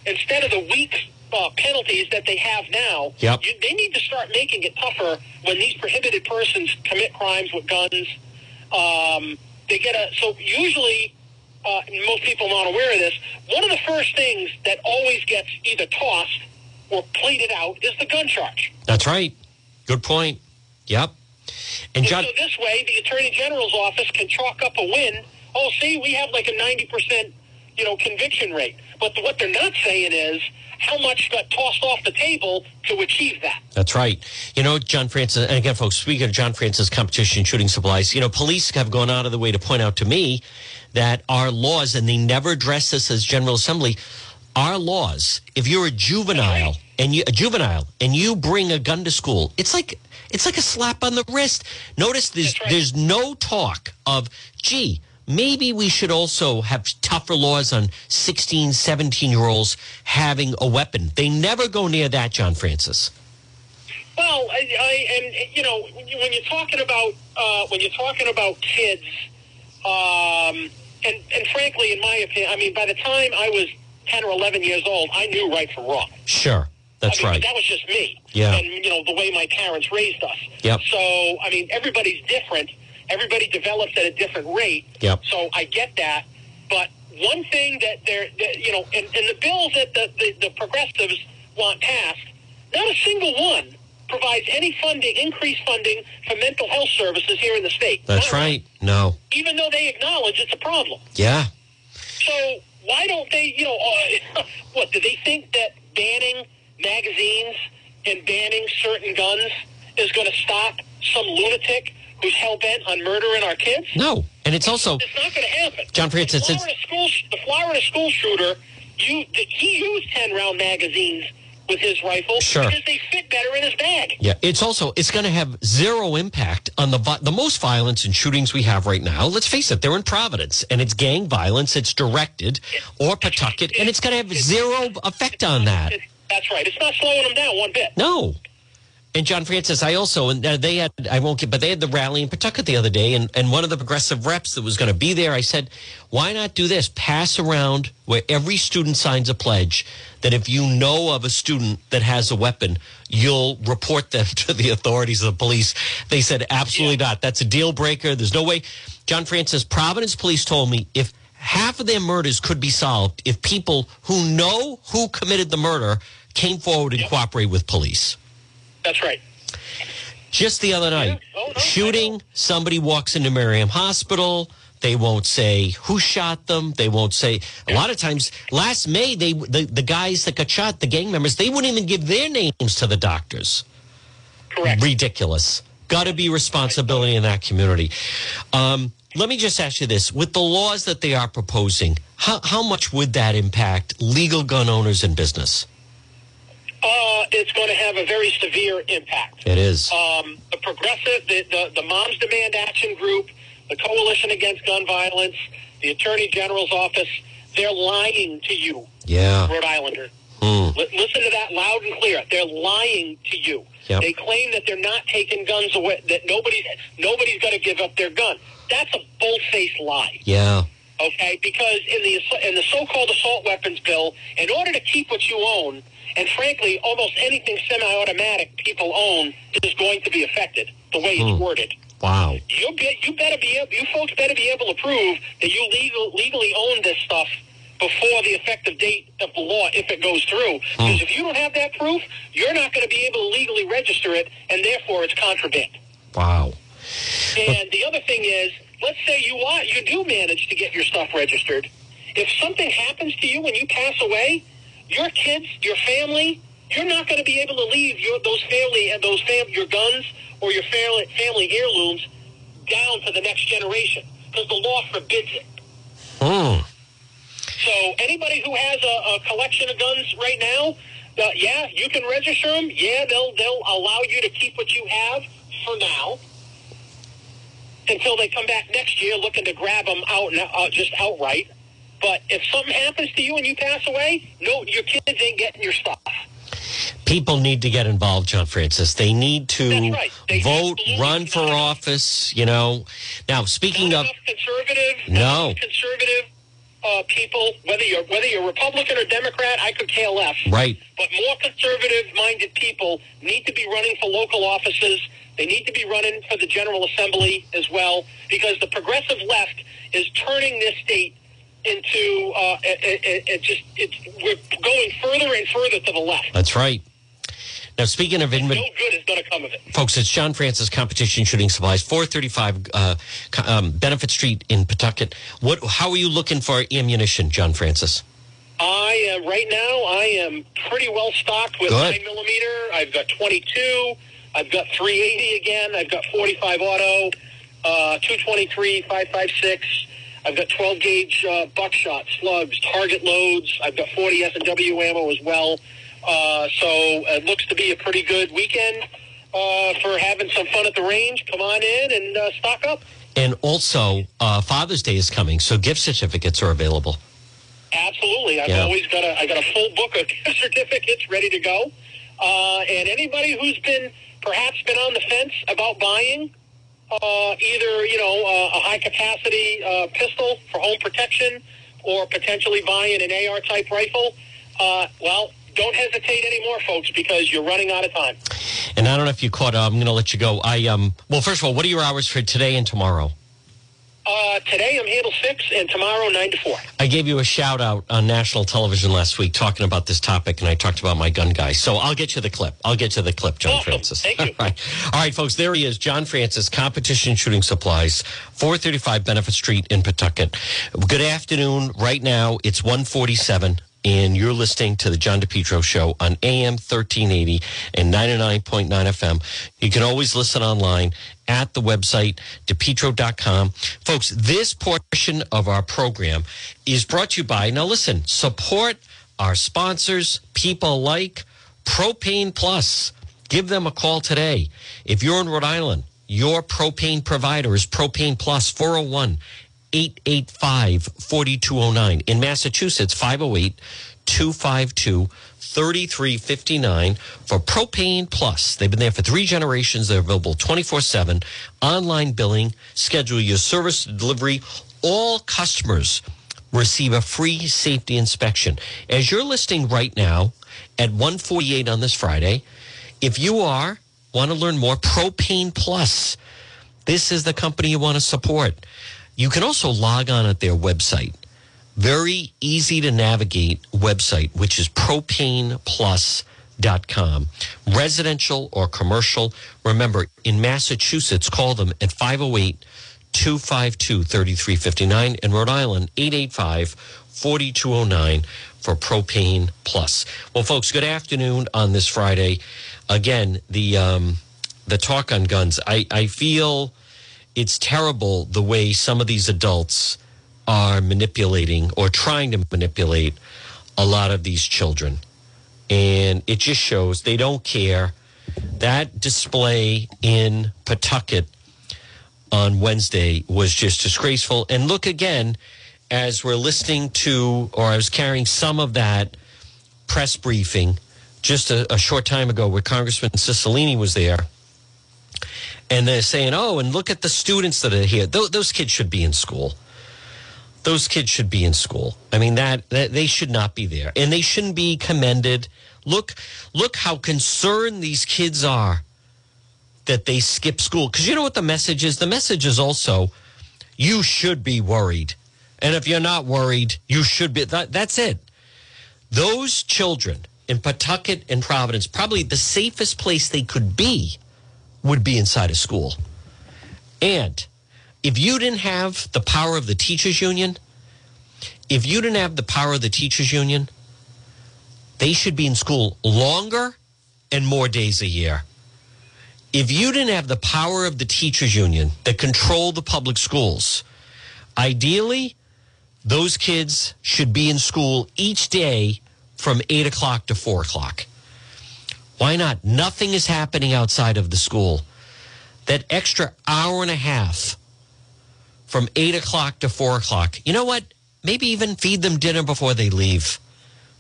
[0.05, 0.95] instead of the weak
[1.33, 3.15] uh, penalties that they have now.
[3.17, 3.47] Yep.
[3.47, 7.67] You, they need to start making it tougher when these prohibited persons commit crimes with
[7.67, 8.07] guns.
[8.73, 11.15] Um, they get a so usually.
[11.63, 13.13] Uh, most people not aware of this.
[13.51, 16.41] One of the first things that always gets either tossed
[16.89, 18.73] or pleaded out is the gun charge.
[18.87, 19.37] That's right.
[19.85, 20.41] Good point.
[20.87, 21.11] Yep.
[21.95, 25.23] And John, so this way, the attorney general's office can chalk up a win.
[25.55, 27.35] Oh, see, we have like a ninety percent,
[27.77, 28.77] you know, conviction rate.
[28.99, 30.41] But what they're not saying is
[30.81, 33.63] how much got tossed off the table to achieve that.
[33.75, 34.19] That's right.
[34.57, 38.21] You know, John Francis, and again, folks, speaking of John Francis competition shooting supplies, you
[38.21, 40.43] know, police have gone out of the way to point out to me
[40.95, 43.97] that our laws, and they never address this as General Assembly,
[44.57, 49.05] our laws, if you're a juvenile and you a juvenile and you bring a gun
[49.05, 49.99] to school, it's like
[50.31, 51.65] it's like a slap on the wrist.
[51.97, 52.71] Notice there's right.
[52.71, 55.01] there's no talk of gee,
[55.31, 61.11] maybe we should also have tougher laws on 16, 17 year olds having a weapon.
[61.15, 63.11] They never go near that, John Francis.
[64.19, 67.91] Well, I, I and you know when you- when you're talking about uh, when you're
[67.91, 69.03] talking about kids,
[69.85, 70.71] um,
[71.05, 73.67] and and frankly, in my opinion, I mean, by the time I was
[74.07, 76.11] ten or eleven years old, I knew right from wrong.
[76.27, 76.69] Sure.
[76.99, 77.43] That's I mean, right.
[77.43, 78.21] That was just me.
[78.33, 78.55] Yeah.
[78.55, 80.37] And you know the way my parents raised us.
[80.63, 80.81] Yep.
[80.91, 80.99] So
[81.43, 82.69] I mean, everybody's different.
[83.11, 84.87] Everybody develops at a different rate.
[85.01, 85.25] Yep.
[85.25, 86.25] So I get that,
[86.69, 90.49] but one thing that they're, that, you know, and, and the bills that the, the,
[90.49, 91.19] the progressives
[91.57, 92.27] want passed,
[92.73, 93.77] not a single one
[94.09, 98.07] provides any funding, increased funding for mental health services here in the state.
[98.07, 98.41] That's one.
[98.41, 98.67] right.
[98.81, 99.17] No.
[99.33, 101.01] Even though they acknowledge it's a problem.
[101.15, 101.45] Yeah.
[101.93, 103.79] So why don't they, you know,
[104.37, 104.43] uh,
[104.73, 106.47] what, do they think that banning
[106.83, 107.57] magazines
[108.07, 109.53] and banning certain guns
[109.97, 113.87] is going to stop some lunatic who's hell-bent on murdering our kids?
[113.97, 114.25] No.
[114.45, 115.85] And it's also It's not going to happen.
[115.93, 118.55] John the it's- Florida school, the Florida school shooter,
[118.99, 121.25] you, he used 10-round magazines
[121.69, 122.65] with his rifle Sure.
[122.65, 124.17] because they fit better in his bag.
[124.19, 128.15] Yeah, it's also it's going to have zero impact on the the most violence and
[128.15, 129.27] shootings we have right now.
[129.27, 131.77] Let's face it, they're in Providence, and it's gang violence.
[131.77, 132.59] It's directed
[132.99, 135.93] or Pawtucket, and it's going to have zero effect on that.
[136.29, 136.67] That's right.
[136.67, 137.93] It's not slowing them down one bit.
[137.97, 138.35] No.
[139.13, 141.81] And John Francis, I also and uh, they had I won't get, but they had
[141.81, 144.63] the rally in Pawtucket the other day, and and one of the progressive reps that
[144.63, 145.71] was going to be there, I said,
[146.11, 146.91] why not do this?
[146.95, 149.85] Pass around where every student signs a pledge
[150.21, 154.53] that if you know of a student that has a weapon, you'll report them to
[154.53, 155.75] the authorities of the police.
[156.09, 157.21] They said, absolutely not.
[157.21, 158.15] That's a deal breaker.
[158.15, 158.63] There's no way.
[159.07, 163.41] John Francis, Providence Police told me if half of their murders could be solved if
[163.43, 165.99] people who know who committed the murder
[166.35, 168.17] came forward and cooperate with police.
[168.85, 169.21] That's right.
[170.31, 174.51] Just the other night, Oh, no, shooting, somebody walks into Miriam Hospital.
[174.81, 176.73] They won't say who shot them.
[176.73, 177.41] They won't say.
[177.69, 181.11] A lot of times, last May, they the, the guys that got shot, the gang
[181.11, 183.65] members, they wouldn't even give their names to the doctors.
[184.51, 184.83] Correct.
[184.83, 185.63] Ridiculous.
[185.89, 187.91] Got to be responsibility in that community.
[188.53, 192.41] Um, let me just ask you this: with the laws that they are proposing, how,
[192.43, 195.67] how much would that impact legal gun owners and business?
[196.83, 199.47] Uh, it's going to have a very severe impact.
[199.47, 199.91] It is.
[199.93, 203.29] um, the progressive, the, the, the Moms Demand Action Group,
[203.69, 205.37] the Coalition Against Gun Violence,
[205.83, 207.09] the Attorney General's office,
[207.57, 209.47] they're lying to you, yeah.
[209.49, 210.09] Rhode Islander.
[210.41, 210.71] Hmm.
[210.79, 212.23] Li- listen to that loud and clear.
[212.31, 213.67] They're lying to you.
[213.89, 214.01] Yep.
[214.03, 216.65] They claim that they're not taking guns away, that nobody's,
[216.99, 218.37] nobody's going to give up their gun.
[218.71, 220.63] That's a bull-faced lie Yeah.
[221.01, 221.39] okay?
[221.43, 225.37] Because in the in the so-called assault weapons bill, in order to keep what you
[225.45, 225.83] own,
[226.17, 229.33] and frankly, almost anything semi-automatic people own
[229.63, 231.43] is going to be affected the way it's hmm.
[231.43, 231.75] worded.
[232.03, 232.39] Wow.
[232.49, 235.69] You be, you better be able, you folks better be able to prove that you
[235.73, 237.29] legal, legally own this stuff
[237.79, 240.61] before the effective date of the law, if it goes through.
[240.77, 240.87] Hmm.
[240.87, 242.03] Because if you don't have that proof,
[242.33, 245.71] you're not going to be able to legally register it, and therefore it's contraband.
[246.15, 246.53] Wow.
[247.39, 248.53] And the other thing is,
[248.83, 251.69] let's say you are, you do manage to get your stuff registered.
[252.17, 254.45] If something happens to you when you pass away,
[254.91, 258.91] your kids, your family, you're not going to be able to leave your those family
[258.93, 260.05] and those fam, your guns
[260.41, 262.07] or your family family heirlooms
[262.69, 265.47] down to the next generation because the law forbids it.
[266.21, 266.63] Hmm.
[267.65, 270.77] So anybody who has a, a collection of guns right now,
[271.23, 272.71] uh, yeah, you can register them.
[272.73, 275.23] Yeah, they'll they'll allow you to keep what you have
[275.65, 276.19] for now
[277.89, 281.51] until they come back next year looking to grab them out uh, just outright.
[282.01, 285.63] But if something happens to you and you pass away, no, your kids ain't getting
[285.63, 286.01] your stuff.
[287.05, 288.95] People need to get involved, John Francis.
[288.95, 290.13] They need to right.
[290.29, 292.35] They vote, run for office.
[292.35, 292.85] You know.
[293.29, 295.09] Now, speaking Not of, conservative.
[295.09, 295.55] No.
[295.61, 296.31] Conservative
[296.85, 300.37] uh, people, whether you're whether you're Republican or Democrat, I could care less.
[300.49, 300.79] Right.
[300.97, 305.01] But more conservative-minded people need to be running for local offices.
[305.37, 309.65] They need to be running for the General Assembly as well, because the progressive left
[309.93, 311.17] is turning this state
[311.65, 316.33] into uh, it, it, it just it's we're going further and further to the left.
[316.33, 316.83] That's right.
[317.79, 318.59] Now, speaking of No good
[318.93, 319.61] is going to come of it.
[319.73, 322.95] Folks, it's John Francis Competition Shooting Supplies, 435 uh,
[323.47, 325.15] um, Benefit Street in Pawtucket.
[325.41, 325.65] What?
[325.65, 328.03] How are you looking for ammunition, John Francis?
[328.59, 329.57] I am right now.
[329.57, 331.93] I am pretty well stocked with Good.
[331.93, 332.75] nine millimeter.
[332.75, 333.95] I've got 22.
[334.35, 335.75] I've got 380 again.
[335.75, 337.07] I've got 45 auto,
[337.65, 339.87] uh, 223, 556.
[340.25, 343.59] I've got 12 gauge uh, buckshot, slugs, target loads.
[343.65, 345.59] I've got 40 S and W ammo as well.
[346.07, 346.67] Uh, so
[347.09, 348.85] it looks to be a pretty good weekend
[349.35, 351.25] uh, for having some fun at the range.
[351.31, 352.83] Come on in and uh, stock up.
[353.17, 356.97] And also, uh, Father's Day is coming, so gift certificates are available.
[357.73, 358.41] Absolutely.
[358.41, 358.63] I've Yeah.
[358.63, 361.71] always got a I got a full book of gift certificates ready to go.
[362.19, 363.91] Uh, and anybody who's been
[364.23, 366.31] perhaps been on the fence about buying
[366.91, 371.43] uh, either you know uh, a high capacity uh, pistol for home protection
[371.85, 374.15] or potentially buying an AR type rifle,
[374.59, 378.17] uh, well, don't hesitate anymore, folks, because you're running out of time.
[378.77, 379.55] And I don't know if you caught.
[379.55, 380.41] I'm going to let you go.
[380.45, 380.93] I um.
[381.09, 383.13] Well, first of all, what are your hours for today and tomorrow?
[384.07, 386.57] Uh, today I'm handle six, and tomorrow nine to four.
[386.81, 390.41] I gave you a shout out on national television last week talking about this topic,
[390.41, 391.53] and I talked about my gun guy.
[391.53, 392.55] So I'll get you the clip.
[392.65, 393.65] I'll get you the clip, John Awesome.
[393.65, 394.03] Francis.
[394.03, 394.27] Thank you.
[394.27, 394.61] All right.
[394.93, 399.83] All right, folks, there he is, John Francis, Competition Shooting Supplies, 435 Benefit Street in
[399.83, 400.35] Pawtucket.
[400.89, 401.71] Good afternoon.
[401.79, 403.61] Right now, it's 147.
[403.85, 407.41] And you're listening to the John DePetro Show on AM 1380
[407.73, 409.23] and 99.9 FM.
[409.59, 410.93] You can always listen online
[411.27, 413.51] at the website, depetro.com.
[413.85, 416.25] Folks, this portion of our program
[416.67, 418.77] is brought to you by, now listen, support
[419.19, 421.25] our sponsors, people like
[421.65, 422.93] Propane Plus.
[423.29, 424.49] Give them a call today.
[424.85, 429.19] If you're in Rhode Island, your propane provider is Propane Plus 401
[429.73, 432.01] 885 4209.
[432.07, 433.61] In Massachusetts, 508
[434.07, 435.09] 252
[435.39, 436.95] 3359
[437.27, 438.55] for Propane Plus.
[438.57, 439.89] They've been there for three generations.
[439.89, 441.21] They're available 24 7,
[441.61, 444.43] online billing, schedule your service delivery.
[444.83, 446.03] All customers
[446.53, 448.59] receive a free safety inspection.
[448.89, 450.33] As you're listening right now
[450.79, 452.43] at 148 on this Friday,
[453.01, 453.79] if you are
[454.15, 456.17] want to learn more Propane Plus,
[456.87, 458.55] this is the company you want to support.
[459.17, 461.15] You can also log on at their website.
[461.77, 467.29] Very easy to navigate website, which is propaneplus.com.
[467.75, 469.33] Residential or commercial.
[469.65, 472.65] Remember, in Massachusetts, call them at 508
[473.13, 475.15] 252 3359.
[475.23, 476.71] In Rhode Island, 885
[477.09, 478.25] 4209
[478.61, 480.05] for Propane Plus.
[480.35, 482.41] Well, folks, good afternoon on this Friday.
[482.89, 484.17] Again, the um,
[484.67, 485.61] the talk on guns.
[485.67, 486.73] I, I feel
[487.35, 489.99] it's terrible the way some of these adults
[490.49, 493.15] are manipulating or trying to manipulate
[493.79, 494.99] a lot of these children.
[495.69, 497.93] And it just shows they don't care.
[498.59, 501.27] That display in Pawtucket
[502.33, 504.47] on Wednesday was just disgraceful.
[504.51, 505.37] And look again,
[505.91, 509.17] as we're listening to, or I was carrying some of that
[509.87, 510.79] press briefing
[511.23, 514.19] just a, a short time ago where Congressman Cicilline was there.
[515.71, 518.05] And they're saying, oh, and look at the students that are here.
[518.07, 519.55] Those, those kids should be in school.
[520.65, 521.97] Those kids should be in school.
[522.13, 523.93] I mean, that, that they should not be there.
[523.95, 525.49] And they shouldn't be commended.
[525.87, 526.15] Look,
[526.53, 528.83] look how concerned these kids are
[529.87, 530.89] that they skip school.
[530.89, 531.99] Because you know what the message is?
[531.99, 533.11] The message is also,
[533.77, 535.15] you should be worried.
[535.61, 537.45] And if you're not worried, you should be.
[537.45, 538.19] That, that's it.
[539.11, 544.19] Those children in Pawtucket and Providence, probably the safest place they could be
[544.83, 545.95] would be inside a school.
[547.03, 547.47] And
[548.03, 550.57] if you didn't have the power of the teachers union,
[551.69, 553.69] if you didn't have the power of the teachers union,
[554.99, 556.77] they should be in school longer
[557.33, 558.43] and more days a year.
[559.53, 563.83] If you didn't have the power of the teachers union that control the public schools,
[564.57, 565.35] ideally,
[566.05, 569.01] those kids should be in school each day
[569.37, 571.07] from 8 o'clock to 4 o'clock.
[572.21, 572.63] Why not?
[572.63, 574.83] Nothing is happening outside of the school.
[575.65, 577.57] That extra hour and a half
[578.67, 580.85] from 8 o'clock to 4 o'clock, you know what?
[581.25, 583.39] Maybe even feed them dinner before they leave.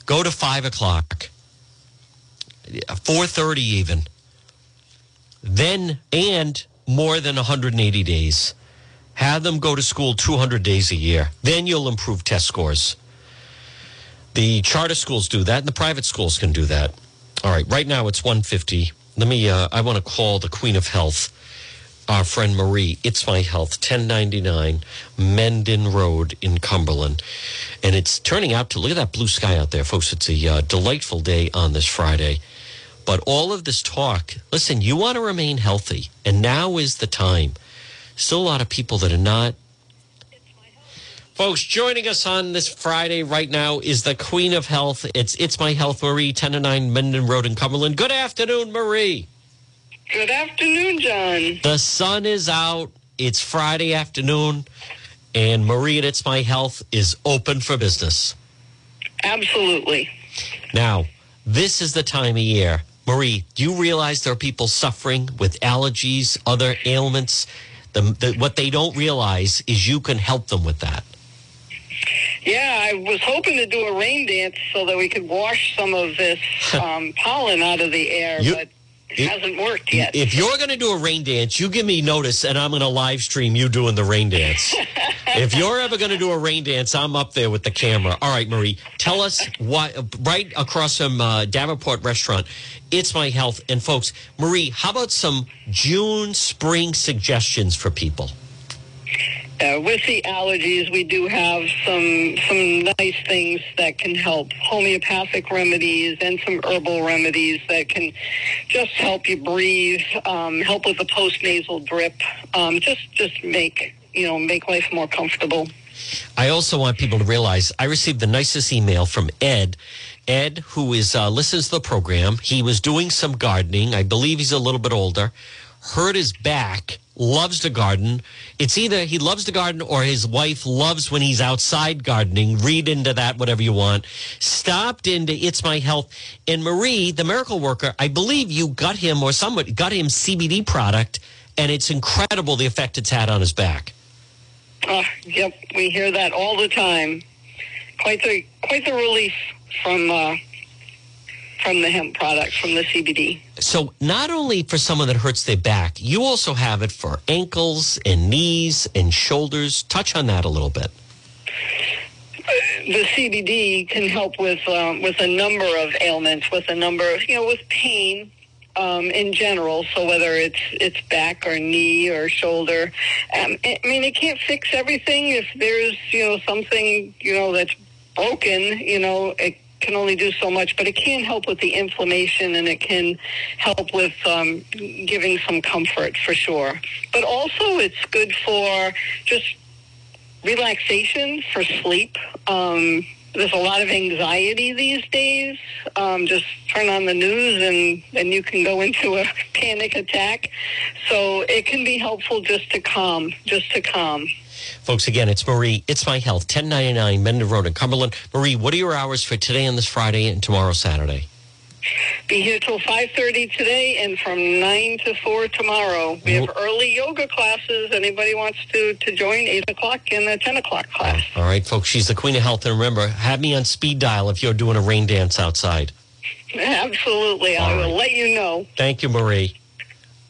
[0.04, 1.30] Go to 5 o'clock,
[2.68, 4.02] 4.30 even.
[5.42, 8.54] Then, and more than 180 days
[9.14, 11.30] Have them go to school 200 days a year.
[11.42, 12.96] Then you'll improve test scores.
[14.34, 16.94] The charter schools do that, and the private schools can do that.
[17.42, 18.92] All right, right now it's 150.
[19.16, 21.32] Let me, uh, I want to call the Queen of Health,
[22.06, 22.98] our friend Marie.
[23.02, 24.80] It's My Health, 1099
[25.16, 27.22] Mendon Road in Cumberland.
[27.82, 30.12] And it's turning out to, look at that blue sky out there, folks.
[30.12, 32.40] It's a uh, delightful day on this Friday.
[33.06, 37.06] But all of this talk, listen, you want to remain healthy, and now is the
[37.06, 37.54] time.
[38.16, 39.54] Still a lot of people that are not.
[41.40, 45.06] Folks, joining us on this Friday right now is the Queen of Health.
[45.14, 47.96] It's It's My Health, Marie, 10 to 9 Mendon Road in Cumberland.
[47.96, 49.26] Good afternoon, Marie.
[50.12, 51.60] Good afternoon, John.
[51.62, 52.92] The sun is out.
[53.16, 54.66] It's Friday afternoon,
[55.34, 58.34] and Marie at It's My Health is open for business.
[59.24, 60.10] Absolutely.
[60.74, 61.06] Now,
[61.46, 62.82] this is the time of year.
[63.06, 67.46] Marie, do you realize there are people suffering with allergies, other ailments?
[67.94, 71.02] The, the, what they don't realize is you can help them with that.
[72.42, 75.92] Yeah, I was hoping to do a rain dance so that we could wash some
[75.94, 76.38] of this
[76.74, 78.68] um, pollen out of the air, You- but
[79.10, 80.14] it hasn't worked yet.
[80.14, 82.80] If you're going to do a rain dance, you give me notice, and I'm going
[82.80, 84.72] to live stream you doing the rain dance.
[85.26, 88.16] if you're ever going to do a rain dance, I'm up there with the camera.
[88.22, 89.92] All right, Marie, tell us why.
[90.20, 92.46] Right across from uh, Davenport Restaurant,
[92.92, 93.60] it's my health.
[93.68, 98.30] And folks, Marie, how about some June spring suggestions for people?
[99.60, 104.50] Uh, with the allergies, we do have some some nice things that can help.
[104.54, 108.10] Homeopathic remedies and some herbal remedies that can
[108.68, 112.14] just help you breathe, um, help with the postnasal drip,
[112.54, 115.68] um, just just make you know make life more comfortable.
[116.38, 119.76] I also want people to realize I received the nicest email from Ed.
[120.26, 123.94] Ed, who is uh, listens to the program, he was doing some gardening.
[123.94, 125.32] I believe he's a little bit older.
[125.82, 128.22] Hurt his back, loves to garden.
[128.58, 132.58] It's either he loves to garden or his wife loves when he's outside gardening.
[132.58, 134.06] Read into that whatever you want.
[134.38, 136.14] Stopped into It's My Health.
[136.46, 140.66] And Marie, the miracle worker, I believe you got him or somebody got him CBD
[140.66, 141.20] product,
[141.56, 143.92] and it's incredible the effect it's had on his back.
[144.86, 147.22] Uh, yep, we hear that all the time.
[148.00, 149.34] Quite the quite the relief
[149.82, 150.36] from uh,
[151.62, 153.40] from the hemp product from the CBD.
[153.58, 157.98] So not only for someone that hurts their back, you also have it for ankles
[158.04, 159.82] and knees and shoulders.
[159.84, 160.90] Touch on that a little bit.
[162.86, 167.36] the CBD can help with um, with a number of ailments, with a number, you
[167.36, 168.30] know, with pain
[168.76, 169.84] um, in general.
[169.94, 172.92] So whether it's it's back or knee or shoulder,
[173.38, 175.28] um, I I mean, it can't fix everything.
[175.28, 177.74] If there's you know something you know that's
[178.16, 181.74] broken, you know, it can only do so much, but it can help with the
[181.74, 183.18] inflammation and it can
[183.58, 186.80] help with um, giving some comfort for sure.
[187.12, 188.92] But also, it's good for
[189.24, 189.56] just
[190.44, 192.16] relaxation for sleep.
[192.46, 193.04] Um,
[193.34, 195.56] there's a lot of anxiety these days.
[195.96, 199.24] Um, just turn on the news and and you can go into a
[199.54, 200.50] panic attack.
[201.08, 204.26] So it can be helpful just to calm, just to calm.
[204.82, 205.84] Folks, again, it's Marie.
[205.86, 206.42] It's my health.
[206.42, 208.14] 1099 Mendon Road in Cumberland.
[208.34, 211.26] Marie, what are your hours for today and this Friday and tomorrow Saturday?
[212.28, 216.20] Be here till 5.30 today and from 9 to 4 tomorrow.
[216.24, 216.58] We have mm-hmm.
[216.58, 217.90] early yoga classes.
[217.92, 221.24] Anybody wants to, to join, 8 o'clock and a 10 o'clock oh, class.
[221.34, 222.66] All right, folks, she's the queen of health.
[222.66, 225.92] And remember, have me on speed dial if you're doing a rain dance outside.
[226.54, 227.56] Absolutely.
[227.56, 228.66] I will let you know.
[228.76, 229.56] Thank you, Marie.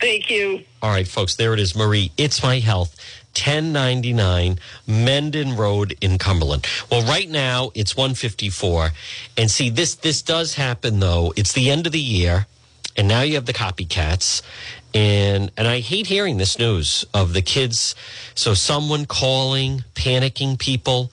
[0.01, 0.65] Thank you.
[0.83, 2.11] All right, folks, there it is, Marie.
[2.17, 2.97] It's my health.
[3.35, 6.67] 1099 Mendon Road in Cumberland.
[6.91, 8.91] Well, right now it's 154.
[9.37, 11.33] And see, this this does happen though.
[11.37, 12.47] It's the end of the year,
[12.97, 14.43] and now you have the copycats.
[14.93, 17.95] And and I hate hearing this news of the kids.
[18.35, 21.13] So someone calling, panicking people,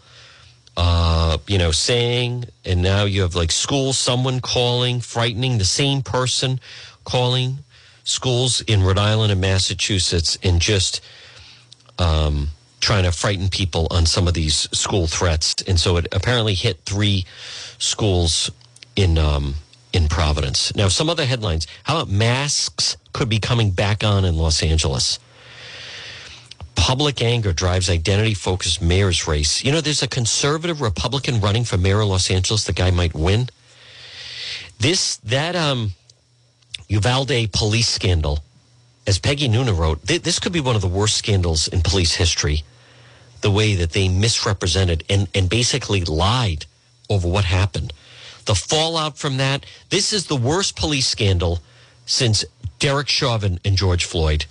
[0.76, 6.01] uh, you know, saying, and now you have like schools, someone calling, frightening the same
[6.01, 6.59] person
[7.03, 7.59] calling
[8.03, 11.01] schools in Rhode Island and Massachusetts and just
[12.00, 15.56] um, trying to frighten people on some of these school threats.
[15.68, 17.26] And so it apparently hit three
[17.80, 18.52] schools
[18.95, 19.56] in um,
[19.93, 20.76] in Providence.
[20.76, 21.68] Now, some other headlines.
[21.84, 25.20] How about masks could be coming back on in Los Angeles?
[26.76, 29.64] Public anger drives identity focused mayor's race.
[29.64, 32.66] You know, there's a conservative Republican running for mayor of Los Angeles.
[32.66, 33.50] The guy might win.
[34.80, 35.93] This, that, um,
[36.88, 38.39] Uvalde police scandal,
[39.08, 42.16] as Peggy Noonan wrote, th- this could be one of the worst scandals in police
[42.16, 42.64] history.
[43.41, 46.66] The way that they misrepresented and, and basically lied
[47.10, 47.93] over what happened.
[48.45, 51.60] The fallout from that, this is the worst police scandal
[52.05, 52.43] since
[52.80, 54.45] Derek Chauvin and George Floyd.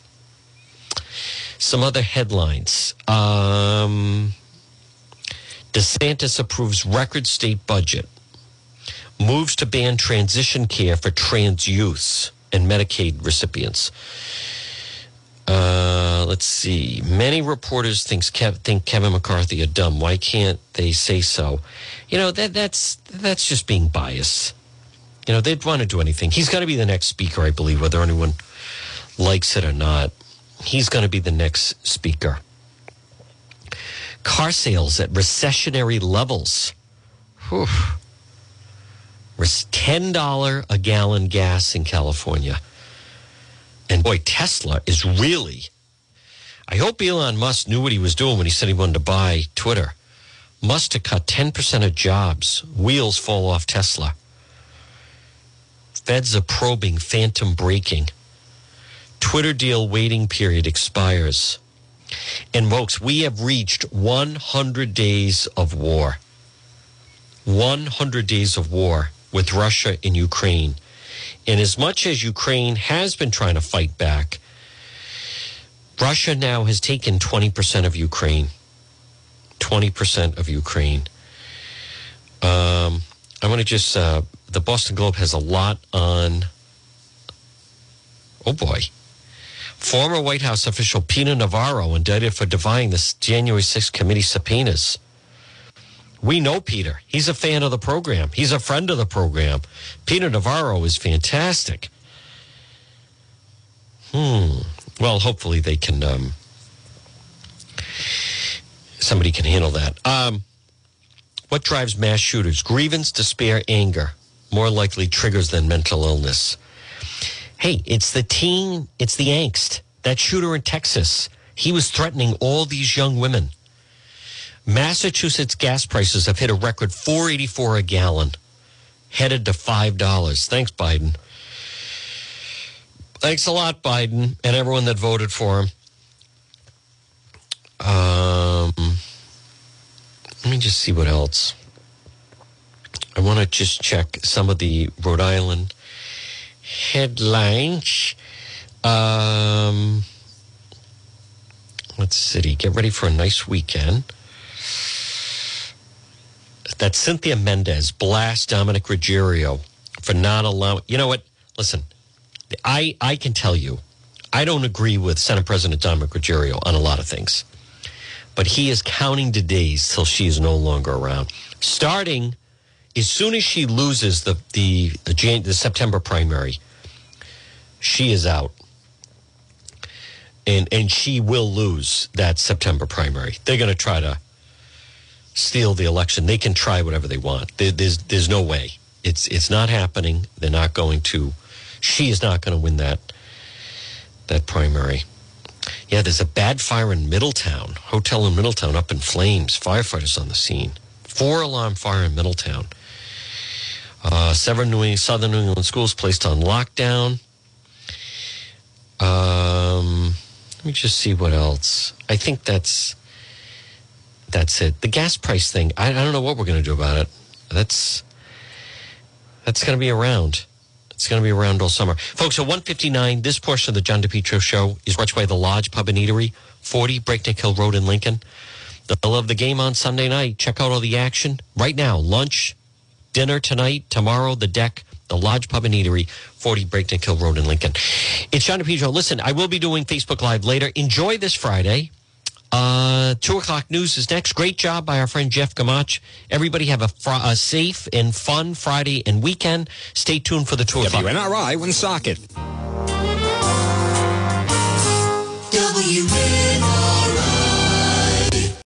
[1.58, 2.94] Some other headlines.
[3.06, 4.32] Um,
[5.72, 8.08] DeSantis approves record state budget.
[9.18, 13.90] Moves to ban transition care for trans youths and Medicaid recipients.
[15.48, 17.02] Uh, let's see.
[17.04, 20.00] Many reporters thinks Kev, think Kevin McCarthy a dumb.
[20.00, 21.60] Why can't they say so?
[22.08, 24.54] You know that that's that's just being biased.
[25.28, 26.32] You know they'd want to do anything.
[26.32, 28.34] He's going to be the next speaker, I believe, whether anyone
[29.18, 30.10] likes it or not.
[30.64, 32.38] He's going to be the next speaker.
[34.24, 36.72] Car sales at recessionary levels.
[37.48, 37.66] Whew.
[39.44, 42.60] $10 a gallon gas in California.
[43.88, 45.64] And boy, Tesla is really.
[46.68, 49.00] I hope Elon Musk knew what he was doing when he said he wanted to
[49.00, 49.94] buy Twitter.
[50.62, 52.64] Must have cut 10% of jobs.
[52.64, 54.14] Wheels fall off Tesla.
[55.92, 58.08] Feds are probing phantom braking.
[59.20, 61.58] Twitter deal waiting period expires.
[62.54, 66.18] And folks, we have reached 100 days of war.
[67.44, 70.76] 100 days of war with Russia and Ukraine.
[71.46, 74.38] And as much as Ukraine has been trying to fight back,
[76.00, 78.48] Russia now has taken 20% of Ukraine.
[79.60, 81.04] 20% of Ukraine.
[82.42, 83.02] Um,
[83.42, 86.46] I want to just, uh, the Boston Globe has a lot on,
[88.44, 88.80] oh boy.
[89.76, 94.98] Former White House official Peter Navarro indicted for defying the January 6th committee subpoenas.
[96.26, 97.02] We know Peter.
[97.06, 98.30] He's a fan of the program.
[98.34, 99.60] He's a friend of the program.
[100.06, 101.88] Peter Navarro is fantastic.
[104.10, 104.62] Hmm.
[104.98, 106.02] Well, hopefully they can.
[106.02, 106.32] Um,
[108.98, 110.04] somebody can handle that.
[110.04, 110.42] Um,
[111.48, 112.60] what drives mass shooters?
[112.60, 114.10] Grievance, despair, anger.
[114.52, 116.56] More likely triggers than mental illness.
[117.58, 119.80] Hey, it's the teen, it's the angst.
[120.02, 123.50] That shooter in Texas, he was threatening all these young women.
[124.66, 128.32] Massachusetts gas prices have hit a record 484 a gallon,
[129.10, 130.48] headed to $5.
[130.48, 131.14] Thanks, Biden.
[133.20, 135.68] Thanks a lot, Biden, and everyone that voted for him.
[137.78, 138.72] Um,
[140.44, 141.54] let me just see what else.
[143.16, 145.74] I want to just check some of the Rhode Island
[146.92, 148.14] headlines.
[148.82, 150.02] Um,
[151.96, 152.54] let's see.
[152.56, 154.04] Get ready for a nice weekend.
[156.78, 159.60] That Cynthia Mendes blast Dominick Ruggerio
[160.02, 160.82] for not allowing.
[160.86, 161.22] You know what?
[161.56, 161.82] Listen,
[162.64, 163.78] I I can tell you,
[164.32, 167.44] I don't agree with Senate President Dominick Ruggerio on a lot of things,
[168.34, 171.32] but he is counting the days till she is no longer around.
[171.60, 172.36] Starting
[172.96, 176.58] as soon as she loses the the the, the September primary,
[177.80, 178.52] she is out.
[180.46, 183.38] And and she will lose that September primary.
[183.44, 184.18] They're going to try to
[185.36, 186.26] steal the election.
[186.26, 187.56] They can try whatever they want.
[187.58, 188.72] There, there's there's no way.
[189.04, 190.26] It's it's not happening.
[190.36, 191.32] They're not going to.
[191.80, 192.98] She is not going to win that
[194.26, 195.04] that primary.
[195.88, 197.74] Yeah, there's a bad fire in Middletown.
[197.80, 199.58] Hotel in Middletown up in flames.
[199.58, 200.72] Firefighters on the scene.
[201.04, 202.66] Four alarm fire in Middletown.
[204.02, 207.20] Uh, seven New England, Southern New England schools placed on lockdown.
[209.00, 210.14] Um,
[210.58, 211.92] let me just see what else.
[212.08, 212.94] I think that's
[214.28, 214.80] that's it.
[214.80, 215.72] The gas price thing.
[215.76, 217.08] I, I don't know what we're going to do about it.
[217.50, 218.02] That's
[219.44, 220.46] that's going to be around.
[220.90, 222.38] It's going to be around all summer, folks.
[222.38, 225.34] At one fifty nine, this portion of the John DePetro show is watched by the
[225.34, 228.20] Lodge Pub and Eatery, forty Breakneck Hill Road in Lincoln.
[228.88, 230.38] The middle of the game on Sunday night.
[230.38, 231.98] Check out all the action right now.
[231.98, 232.56] Lunch,
[233.12, 234.34] dinner tonight, tomorrow.
[234.34, 237.72] The deck the Lodge Pub and Eatery, 40 Breakneck Hill Road in Lincoln.
[238.32, 238.92] It's John DePetro.
[238.92, 240.70] Listen, I will be doing Facebook Live later.
[240.74, 241.90] Enjoy this Friday.
[242.52, 244.32] Uh, two o'clock news is next.
[244.34, 246.00] Great job by our friend Jeff Gamach.
[246.30, 249.68] Everybody have a, fr- a safe and fun Friday and weekend.
[249.94, 251.04] Stay tuned for the two o'clock.
[251.04, 252.18] WNRI Woonsocket.